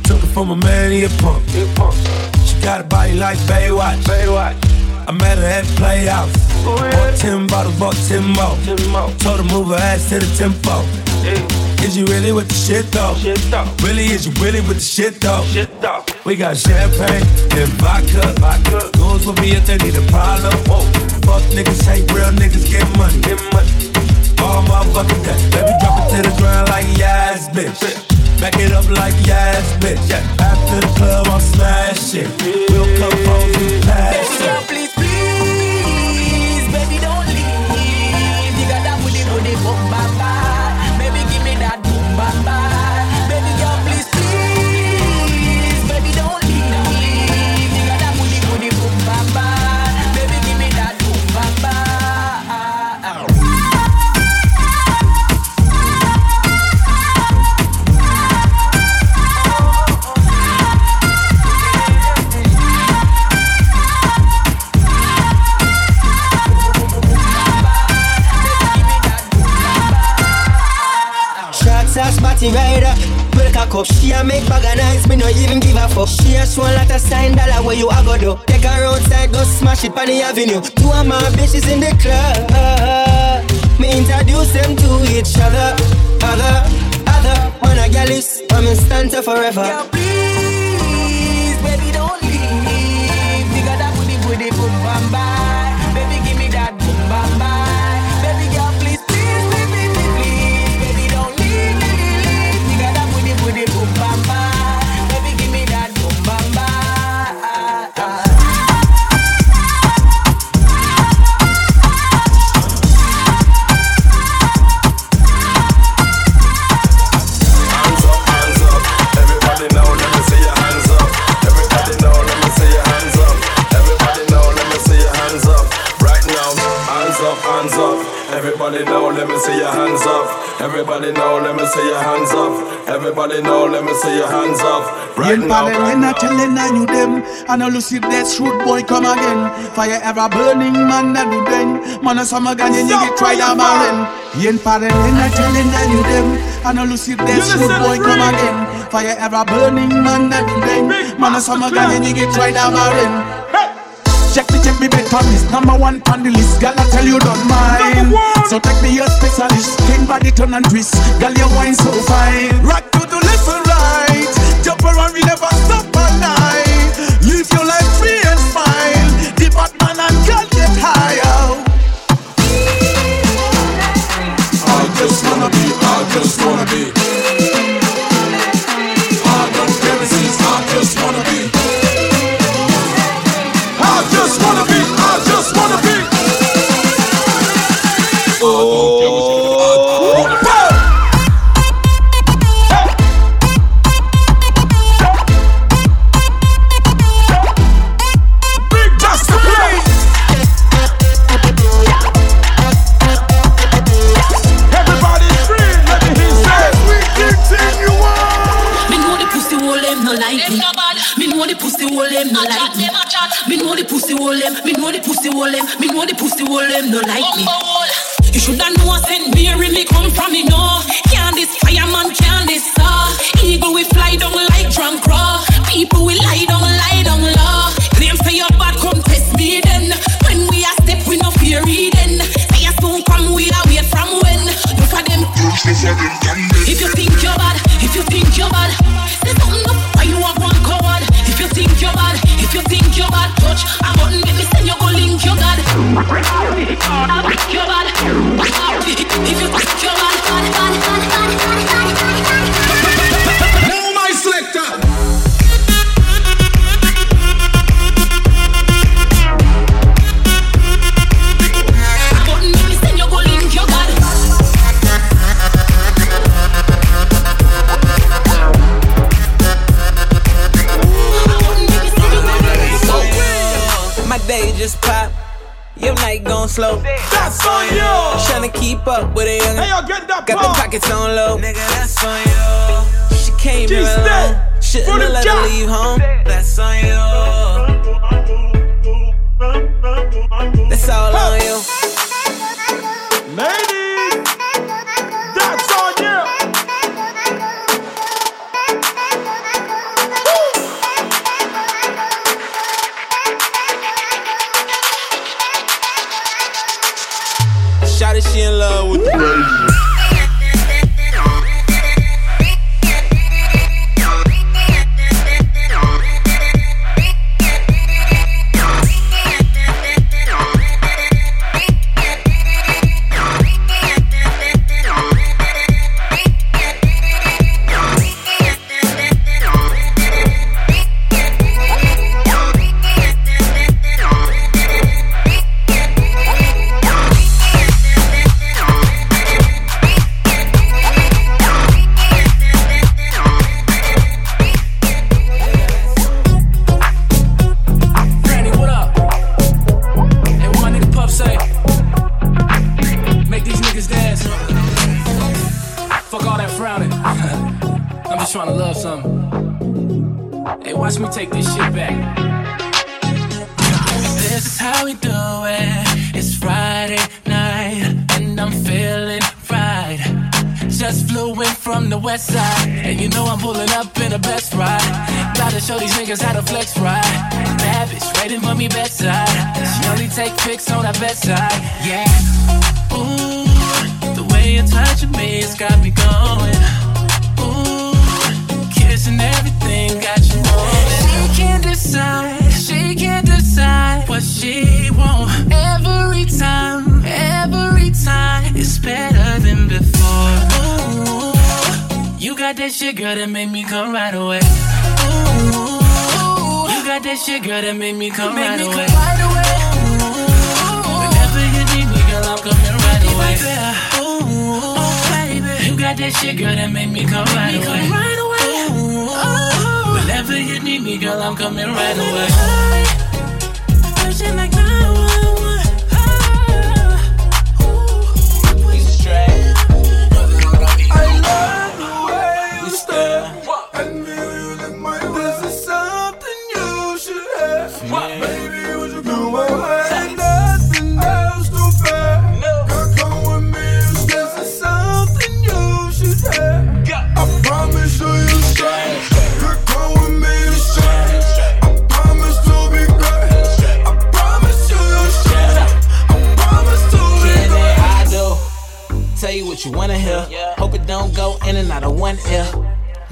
Took 0.03 0.23
it 0.23 0.31
from 0.34 0.51
a 0.51 0.55
man, 0.55 0.91
he 0.91 1.03
a 1.03 1.09
punk. 1.19 1.43
She 2.45 2.59
got 2.61 2.81
a 2.81 2.84
body 2.84 3.13
like 3.13 3.38
Baywatch. 3.49 4.01
Baywatch. 4.03 4.73
I 5.07 5.11
met 5.11 5.38
her 5.38 5.45
at 5.45 5.65
Playhouse. 5.75 6.31
Oh, 6.65 6.77
bought 6.77 7.15
10 7.17 7.47
bottles, 7.47 7.77
bought 7.77 7.95
10 8.07 8.23
more. 8.31 8.55
Told 9.19 9.39
her 9.41 9.47
move 9.51 9.67
her 9.67 9.75
ass 9.75 10.09
to 10.09 10.19
the 10.19 10.29
tempo. 10.38 10.79
Is 11.84 11.97
you 11.97 12.05
really 12.05 12.31
with 12.31 12.47
the 12.47 12.55
shit 12.55 12.86
though? 12.91 13.13
Really, 13.86 14.05
is 14.05 14.25
you 14.25 14.31
really 14.41 14.61
with 14.61 14.79
the 14.79 14.84
shit 14.84 15.19
though? 15.19 15.43
We 16.25 16.38
got 16.38 16.55
champagne 16.55 17.27
and 17.59 17.69
vodka. 17.84 18.34
vodka. 18.39 18.89
Goons 18.97 19.25
will 19.25 19.34
be 19.34 19.51
if 19.51 19.67
they 19.67 19.77
need 19.77 19.95
a 19.95 20.05
problem. 20.07 20.55
Fuck 21.27 21.43
niggas, 21.51 21.84
hate 21.84 22.09
real 22.11 22.31
niggas, 22.31 22.69
get 22.71 22.88
money. 22.97 23.19
Get 23.21 23.39
money. 23.51 23.71
All 24.39 24.63
motherfucking 24.63 25.23
day. 25.23 25.39
Let 25.51 25.65
me 25.67 25.73
drop 25.81 25.99
it 25.99 26.15
to 26.15 26.29
the 26.29 26.36
ground 26.39 26.69
like 26.69 26.88
yes, 26.97 27.49
bitch. 27.49 28.12
Back 28.44 28.60
it 28.60 28.74
up 28.74 28.89
like 28.89 29.14
yes, 29.26 29.78
bitch. 29.78 30.12
After 30.12 30.86
the 30.86 30.94
club, 30.98 31.28
I'll 31.28 31.39
smash 31.39 32.14
it. 32.14 32.28
We'll 32.72 32.84
come 33.00 33.26
home 33.26 33.54
and 33.56 33.84
pass 33.86 34.70
it. 34.70 34.82
Shots 72.44 72.56
rider. 72.56 72.94
Break 73.32 73.56
a 73.56 73.66
cup, 73.66 73.86
she 73.86 74.12
a 74.12 74.24
make 74.24 74.48
bag 74.48 74.66
of 74.66 74.78
nice, 74.78 75.08
me 75.08 75.16
no 75.16 75.28
even 75.30 75.60
give 75.60 75.76
a 75.76 75.88
fuck. 75.88 76.08
She 76.08 76.36
a 76.36 76.46
show 76.46 76.62
a 76.62 76.72
lot 76.76 76.91
of 76.91 77.02
sign 77.02 77.36
dollar 77.36 77.66
where 77.66 77.76
you 77.76 77.89
a 77.89 78.04
go 78.04 78.18
do. 78.18 78.38
Take 78.46 78.64
her 78.64 78.86
outside, 78.86 79.32
go 79.32 79.44
smash 79.44 79.84
it 79.84 79.98
on 79.98 80.08
the 80.08 80.22
avenue. 80.22 80.62
Two 80.62 80.91
of 80.91 81.08
my 81.08 81.20
bitches 81.34 81.72
in 81.72 81.80
the 81.80 81.96
club. 82.02 83.80
Me 83.80 83.98
introduce 83.98 84.52
them 84.54 84.76
to 84.76 85.04
each 85.18 85.38
other, 85.39 85.76
other, 86.22 86.56
other. 87.08 87.54
Man 87.64 87.78
a 87.80 87.89
gal 87.91 88.10
is, 88.10 88.44
I'm 88.52 88.68
in 88.68 88.76
stanza 88.76 89.24
forever. 89.24 89.88
Please, 89.91 90.32
see 129.44 129.57
your 129.60 129.72
hands 129.72 130.02
up. 130.07 130.61
Everybody 130.61 131.11
now, 131.11 131.36
let 131.44 131.56
me 131.56 131.65
see 131.68 131.86
your 131.86 131.99
hands 131.99 132.32
up. 132.32 132.88
Everybody 132.88 133.41
now, 133.41 133.65
let 133.68 133.84
me 133.84 133.94
see 133.94 134.15
your 134.15 134.28
hands 134.32 134.60
up. 134.61 135.03
Right 135.18 135.38
Yen 135.38 135.48
now, 135.48 135.68
right 135.68 135.98
now. 135.98 136.10
I 136.10 136.14
telling 136.14 136.57
I 136.57 136.74
you 136.74 136.86
them 136.88 137.22
And 137.48 137.61
I 137.61 137.70
lucid 137.70 138.02
that 138.02 138.26
shoot 138.26 138.49
boy 138.65 138.82
come 138.82 139.06
again 139.06 139.45
Fire 139.78 140.02
ever 140.02 140.28
burning 140.30 140.74
man 140.74 141.14
that 141.14 141.30
do 141.30 141.38
then 141.45 142.02
Man 142.03 142.18
a 142.18 142.26
summer 142.26 142.56
gun 142.56 142.74
you 142.74 142.90
get 142.90 143.14
tried 143.18 143.38
a 143.38 143.53
barren 143.53 144.10
Yen 144.41 144.57
when 144.57 145.18
I 145.22 145.30
telling 145.30 145.70
I 145.70 145.86
you 145.94 146.02
them 146.02 146.90
lucid 146.90 147.20
that 147.20 147.30
You 147.30 147.45
shoot 147.45 147.74
boy 147.78 148.02
come 148.02 148.26
again 148.26 148.90
Fire 148.90 149.15
ever 149.22 149.45
burning 149.45 149.94
man 150.02 150.30
that 150.34 150.49
do 150.49 150.57
then 150.65 151.20
Man 151.22 151.36
a 151.36 151.41
summer 151.41 151.70
gun 151.70 152.02
you 152.02 152.14
get 152.14 152.34
tried 152.34 152.57
a 152.57 152.74
barren 152.74 153.32
Me, 154.80 154.88
me 154.88 154.88
better 154.88 155.22
list 155.30 155.52
Number 155.52 155.78
one 155.78 156.02
on 156.10 156.24
the 156.24 156.32
list 156.32 156.62
Girl 156.62 156.74
I 156.76 156.90
tell 156.90 157.06
you 157.06 157.20
don't 157.20 157.48
mind. 157.48 158.14
So 158.50 158.60
take 158.60 158.82
me 158.82 158.95
your 158.95 159.08
specialist 159.08 159.80
King 159.88 160.06
body 160.06 160.32
turn 160.32 160.54
and 160.54 160.66
twist. 160.70 160.95
Girl 161.20 161.34
your 161.34 161.50
wine 161.56 161.76
so 161.76 161.91
fine. 162.10 162.54
Rock 162.64 162.91
to 162.91 163.00
the 163.00 163.20
left 163.22 163.48
and 163.50 163.66
right. 163.68 164.64
Jump 164.64 164.84
around 164.84 165.14
we 165.14 165.22
never 165.22 165.48
stop 165.66 165.93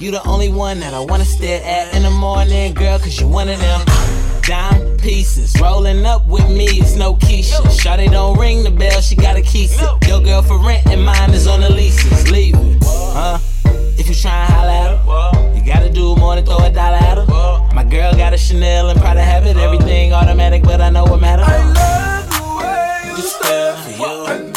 You 0.02 0.10
the 0.10 0.28
only 0.28 0.50
one 0.50 0.80
that 0.80 0.96
I 0.96 1.00
wanna 1.00 1.26
stare 1.26 1.62
at 1.64 1.94
in 1.94 2.02
the 2.02 2.10
morning, 2.10 2.74
girl, 2.74 2.98
cause 2.98 3.22
you 3.22 3.28
one 3.28 3.48
of 3.48 3.60
them. 3.60 3.82
Dime 4.42 4.98
pieces, 4.98 5.54
rolling 5.62 6.04
up 6.08 6.26
with 6.26 6.50
me, 6.50 6.66
it's 6.66 6.96
no 6.96 7.14
Keisha. 7.14 7.62
Shawty 7.68 8.10
don't 8.10 8.36
ring 8.40 8.64
the 8.64 8.72
bell, 8.72 9.00
she 9.00 9.16
gotta 9.16 9.44
key 9.44 9.66
it. 9.66 10.08
Your 10.08 10.20
girl 10.20 10.42
for 10.42 10.58
rent 10.58 10.88
and 10.88 11.06
mine 11.06 11.30
is 11.36 11.46
on 11.46 11.62
the 11.62 11.72
leases, 11.72 12.32
leave 12.32 12.56
it. 12.56 12.84
Huh? 12.84 13.38
If 14.00 14.10
you 14.10 14.16
try 14.16 14.32
and 14.32 14.52
holla 14.52 14.74
at 14.74 14.98
her, 14.98 15.56
you 15.56 15.64
gotta 15.64 15.92
do 15.92 16.16
more 16.16 16.34
than 16.34 16.46
throw 16.46 16.58
a 16.58 16.72
dollar 16.72 16.98
at 16.98 17.20
her. 17.20 17.76
My 17.76 17.84
girl 17.84 18.16
got 18.16 18.34
a 18.34 18.40
Chanel 18.40 18.90
and 18.90 19.00
Prada 19.00 19.22
habit, 19.22 19.56
everything 19.58 20.14
automatic, 20.14 20.64
but 20.64 20.82
I 20.82 20.90
know 20.90 21.04
what 21.04 21.22
matters. 21.22 21.46
I 21.48 21.64
love 21.74 22.28
the 22.32 22.42
way 22.58 23.18
you 23.18 23.22
stare. 23.22 24.51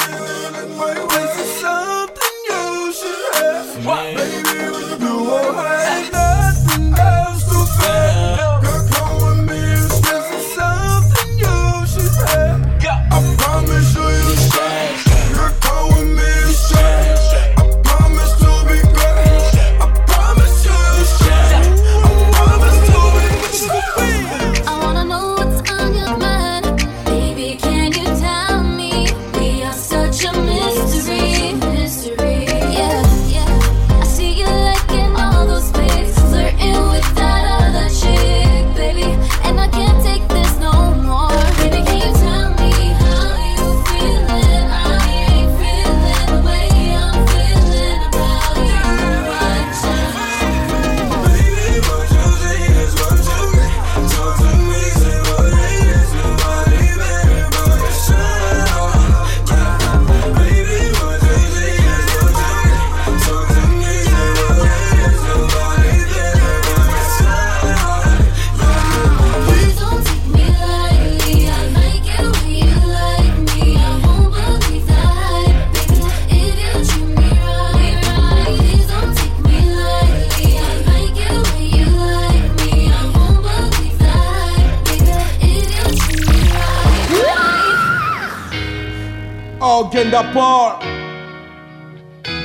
tender 90.11 90.33
Paul. 90.33 90.81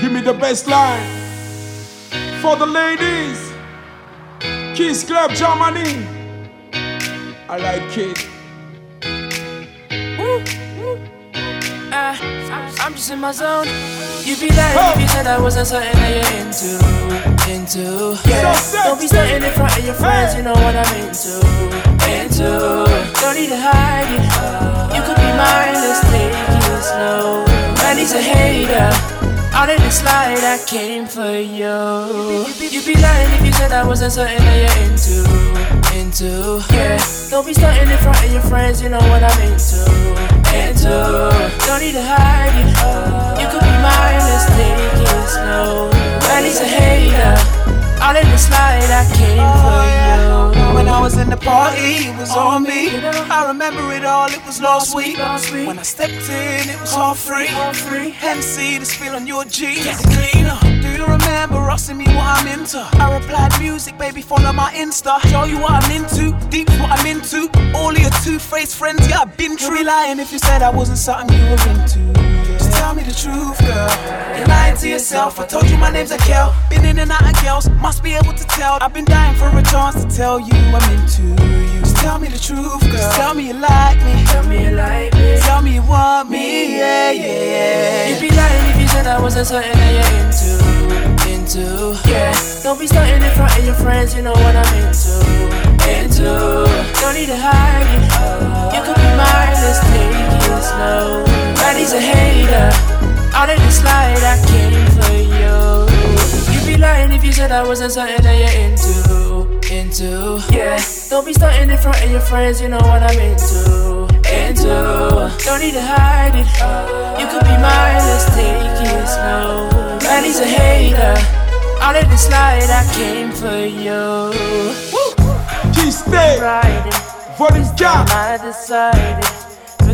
Give 0.02 0.12
me 0.12 0.22
the 0.22 0.34
best 0.34 0.68
line. 0.68 1.08
For 2.42 2.56
the 2.56 2.66
ladies, 2.66 3.52
Kiss 4.78 5.04
Club 5.04 5.32
Germany. 5.32 6.08
I 7.50 7.58
like 7.58 7.98
it. 7.98 8.28
Uh, 11.92 12.16
I'm 12.82 12.94
just 12.94 13.12
in 13.12 13.20
my 13.20 13.32
zone. 13.32 13.68
You 14.24 14.36
be 14.38 14.50
lying 14.56 14.78
oh. 14.78 14.94
if 14.96 15.02
you 15.02 15.08
said 15.08 15.28
I 15.28 15.40
wasn't 15.42 15.68
something 15.68 15.92
that 15.92 16.12
you're 16.16 16.32
into, 16.40 16.72
into. 17.52 18.30
Yeah. 18.30 18.56
Don't 18.72 19.00
be 19.00 19.08
standing 19.08 19.48
in 19.48 19.54
front 19.54 19.78
of 19.78 19.86
your 19.86 19.96
friends. 19.96 20.36
You 20.36 20.44
know 20.44 20.54
what 20.54 20.76
I'm 20.76 20.96
into, 20.96 21.42
into. 22.08 22.50
Don't 23.20 23.36
need 23.36 23.50
to 23.50 23.60
hide 23.60 24.08
it. 24.16 24.96
You 24.96 25.02
could 25.04 25.18
be 25.18 25.30
mine. 25.36 25.74
Let's 25.74 26.02
take 26.10 26.32
it 26.32 26.60
slow. 26.82 27.49
Everybody's 28.00 28.28
a 28.28 28.32
hater. 28.32 28.90
Out 29.52 29.68
in 29.68 29.82
the 29.82 29.92
slide, 29.92 30.40
I 30.40 30.58
came 30.66 31.06
for 31.06 31.36
you. 31.36 32.48
You'd 32.72 32.86
be 32.86 32.96
lying 32.96 33.28
if 33.36 33.46
you 33.46 33.52
said 33.52 33.74
I 33.74 33.86
wasn't 33.86 34.14
certain 34.14 34.38
that 34.38 34.56
you're 34.56 34.80
into, 34.88 35.20
into. 36.00 36.64
Yeah, 36.72 36.96
don't 37.30 37.46
be 37.46 37.54
starting 37.54 37.92
in 37.92 37.98
front 37.98 38.24
of 38.24 38.32
your 38.32 38.42
friends. 38.44 38.82
You 38.82 38.88
know 38.88 39.04
what 39.12 39.22
I'm 39.22 39.36
into, 39.44 39.84
into. 40.56 40.96
Don't 41.68 41.82
need 41.84 41.92
to 41.92 42.04
hide 42.08 42.56
it. 42.56 42.72
You 43.36 43.48
could 43.52 43.68
be 43.68 43.76
mine. 43.84 44.24
Let's 44.32 44.48
take 44.56 44.80
it 44.80 45.28
slow. 45.28 45.92
A 46.32 46.66
hater. 46.66 47.36
Out 48.00 48.16
in 48.16 48.26
the 48.32 48.38
slide, 48.38 48.90
I 48.96 49.04
came 49.12 49.44
for 49.60 50.24
you. 50.24 50.29
When 50.74 50.88
I 50.88 51.00
was 51.02 51.18
in 51.18 51.30
the 51.30 51.38
party, 51.38 52.08
it 52.08 52.18
was 52.18 52.36
on 52.36 52.64
me. 52.64 52.90
I 53.30 53.48
remember 53.48 53.92
it 53.94 54.06
all, 54.06 54.30
it 54.30 54.44
was 54.46 54.62
last 54.62 54.96
week. 54.96 55.18
When 55.18 55.80
I 55.80 55.84
stepped 55.84 56.30
in, 56.30 56.70
it 56.70 56.80
was 56.80 56.94
all 56.94 57.14
free. 57.14 57.48
Hennessy, 57.48 58.78
the 58.78 58.86
spill 58.86 59.16
on 59.16 59.28
your 59.28 59.46
jeans. 59.46 59.84
Get 59.84 59.98
cleaner. 59.98 60.58
Do 60.82 60.90
you 60.96 61.06
remember 61.06 61.58
asking 61.70 61.98
me 61.98 62.06
what 62.06 62.26
I'm 62.40 62.48
into? 62.48 62.80
I 62.94 63.18
replied, 63.18 63.52
music, 63.60 63.98
baby, 63.98 64.22
follow 64.22 64.54
my 64.54 64.72
Insta. 64.74 65.20
Show 65.30 65.46
you 65.46 65.60
what 65.60 65.72
I'm 65.84 65.92
into, 65.92 66.38
deep 66.50 66.70
what 66.80 66.92
I'm 66.92 67.06
into. 67.06 67.50
All 67.76 67.92
of 67.92 68.00
your 68.00 68.12
two-faced 68.24 68.76
friends, 68.76 69.08
yeah, 69.10 69.22
I've 69.22 69.38
been 69.38 69.58
true. 69.58 69.84
lying 69.84 70.20
if 70.20 70.32
you 70.32 70.40
said 70.40 70.62
I 70.62 70.70
wasn't 70.70 70.98
something 70.98 71.38
you 71.38 71.44
were 71.46 71.70
into. 71.70 72.29
Tell 72.80 72.96
me 72.96 73.04
the 73.04 73.14
truth, 73.14 73.60
girl. 73.60 73.92
You're 74.38 74.48
lying 74.48 74.78
to 74.78 74.88
yourself. 74.88 75.40
I 75.40 75.46
told 75.46 75.70
you 75.70 75.78
my 75.78 75.92
name's 75.92 76.12
Akel. 76.12 76.56
Been 76.70 76.86
in 76.86 76.98
and 77.00 77.12
out 77.12 77.28
of 77.28 77.36
girls, 77.44 77.70
must 77.82 78.02
be 78.02 78.14
able 78.14 78.34
to 78.34 78.46
tell. 78.58 78.78
I've 78.82 78.94
been 78.94 79.06
dying 79.06 79.36
for 79.36 79.50
a 79.50 79.64
chance 79.64 80.04
to 80.04 80.10
tell 80.10 80.40
you 80.40 80.56
I'm 80.78 80.88
into 80.96 81.24
you. 81.24 81.80
Just 81.82 81.98
tell 81.98 82.18
me 82.20 82.30
the 82.30 82.40
truth, 82.40 82.82
girl. 82.82 82.92
Just 82.92 83.16
tell 83.16 83.34
me 83.36 83.48
you 83.48 83.54
like 83.54 83.98
me. 84.08 84.26
Tell 84.32 84.48
me 84.48 84.64
you 84.64 84.72
like 84.72 85.14
me. 85.14 85.38
Tell 85.40 85.62
me 85.62 85.74
you 85.76 85.84
want 85.84 86.30
me, 86.30 86.78
yeah, 86.78 87.12
yeah, 87.12 87.44
yeah. 87.54 88.08
You'd 88.10 88.22
be 88.22 88.36
lying 88.36 88.70
if 88.72 88.82
you 88.82 88.88
said 88.88 89.06
I 89.08 89.20
wasn't 89.22 89.48
something 89.48 89.72
that 89.72 89.92
you're 89.98 90.14
into. 90.24 90.52
Into, 91.30 92.00
yeah. 92.10 92.34
Don't 92.64 92.80
be 92.80 92.88
starting 92.88 93.22
in 93.22 93.32
front 93.36 93.58
of 93.58 93.66
your 93.66 93.76
friends, 93.76 94.16
you 94.16 94.22
know 94.22 94.32
what 94.34 94.56
I'm 94.56 94.74
into. 94.80 95.14
Into, 96.00 96.30
don't 97.02 97.14
need 97.14 97.28
to 97.28 97.38
hide 97.38 97.90
it. 97.92 98.04
You 98.74 98.82
could 98.86 98.96
be 98.96 99.10
mine, 99.20 99.49
let's 99.62 99.80
take 99.80 100.16
it 100.16 100.64
slow. 100.64 101.26
Daddy's 101.56 101.94
a 101.94 102.02
hater. 102.02 102.70
Out 103.34 103.50
of 103.50 103.60
the 103.60 103.72
slide, 103.72 104.24
I 104.24 104.36
came 104.48 104.88
for 104.98 105.16
you. 105.38 105.56
You'd 106.54 106.68
be 106.68 106.78
lying 106.78 107.12
if 107.12 107.24
you 107.24 107.32
said 107.32 107.52
I 107.52 107.66
wasn't 107.68 107.92
something 107.92 108.22
that 108.22 108.36
you're 108.42 108.56
into. 108.64 109.60
Into, 109.70 110.42
yeah. 110.52 110.82
Don't 111.10 111.26
be 111.26 111.34
starting 111.34 111.70
in 111.70 111.78
front 111.78 112.04
of 112.04 112.10
your 112.12 112.22
friends, 112.22 112.62
you 112.62 112.70
know 112.70 112.78
what 112.78 113.04
I'm 113.04 113.20
into. 113.20 114.08
Into, 114.30 115.30
don't 115.46 115.62
need 115.62 115.74
to 115.74 115.82
hide 115.82 116.36
it. 116.36 116.48
You 117.20 117.28
could 117.30 117.46
be 117.46 117.56
mine, 117.62 118.02
let's 118.10 118.26
take 118.34 118.66
it 118.82 119.08
slow. 119.08 119.70
Daddy's 120.00 120.40
a 120.40 120.46
hater. 120.46 121.16
Out 121.82 121.96
of 121.96 122.10
the 122.10 122.18
slide, 122.18 122.70
I 122.70 122.84
came 122.94 123.32
for 123.32 123.66
you. 123.66 124.34
Key 125.74 125.92
stay. 125.92 126.40
Riding. 126.40 126.92
Volume 127.38 127.78
cap. 127.78 128.10
I 128.12 128.38
decided. 128.38 129.49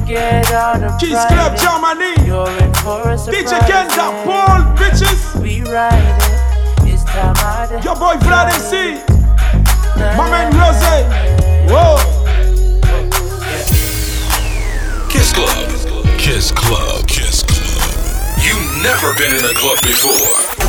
Forget 0.06 0.53
all 0.53 0.80
the 0.80 0.95
Keys. 0.99 1.18
Club 1.34 1.57
Germany. 1.57 2.14
You're 2.27 2.48
in 2.61 2.72
for 2.76 3.10
a 3.10 3.18
surprise. 3.18 3.44
DJ 3.44 3.57
Kenza, 3.65 4.14
Paul, 4.23 4.61
bitches. 4.77 5.41
We 5.41 5.64
riding. 5.64 6.94
It's 6.94 7.03
time 7.06 7.34
I 7.38 7.82
Your 7.84 7.95
boy 7.95 8.14
Vlad 8.22 8.53
MC. 8.53 9.02
My 10.15 10.30
man 10.30 10.53
Rose. 10.53 10.86
Whoa. 11.73 11.98
Kiss 15.10 15.34
Club. 15.34 16.19
Kiss 16.19 16.52
Club. 16.52 17.07
Kiss 17.07 17.41
Club. 17.41 18.45
You 18.45 18.53
never 18.84 19.11
been 19.18 19.36
in 19.36 19.44
a 19.44 19.56
club 19.56 19.82
before. 19.82 20.65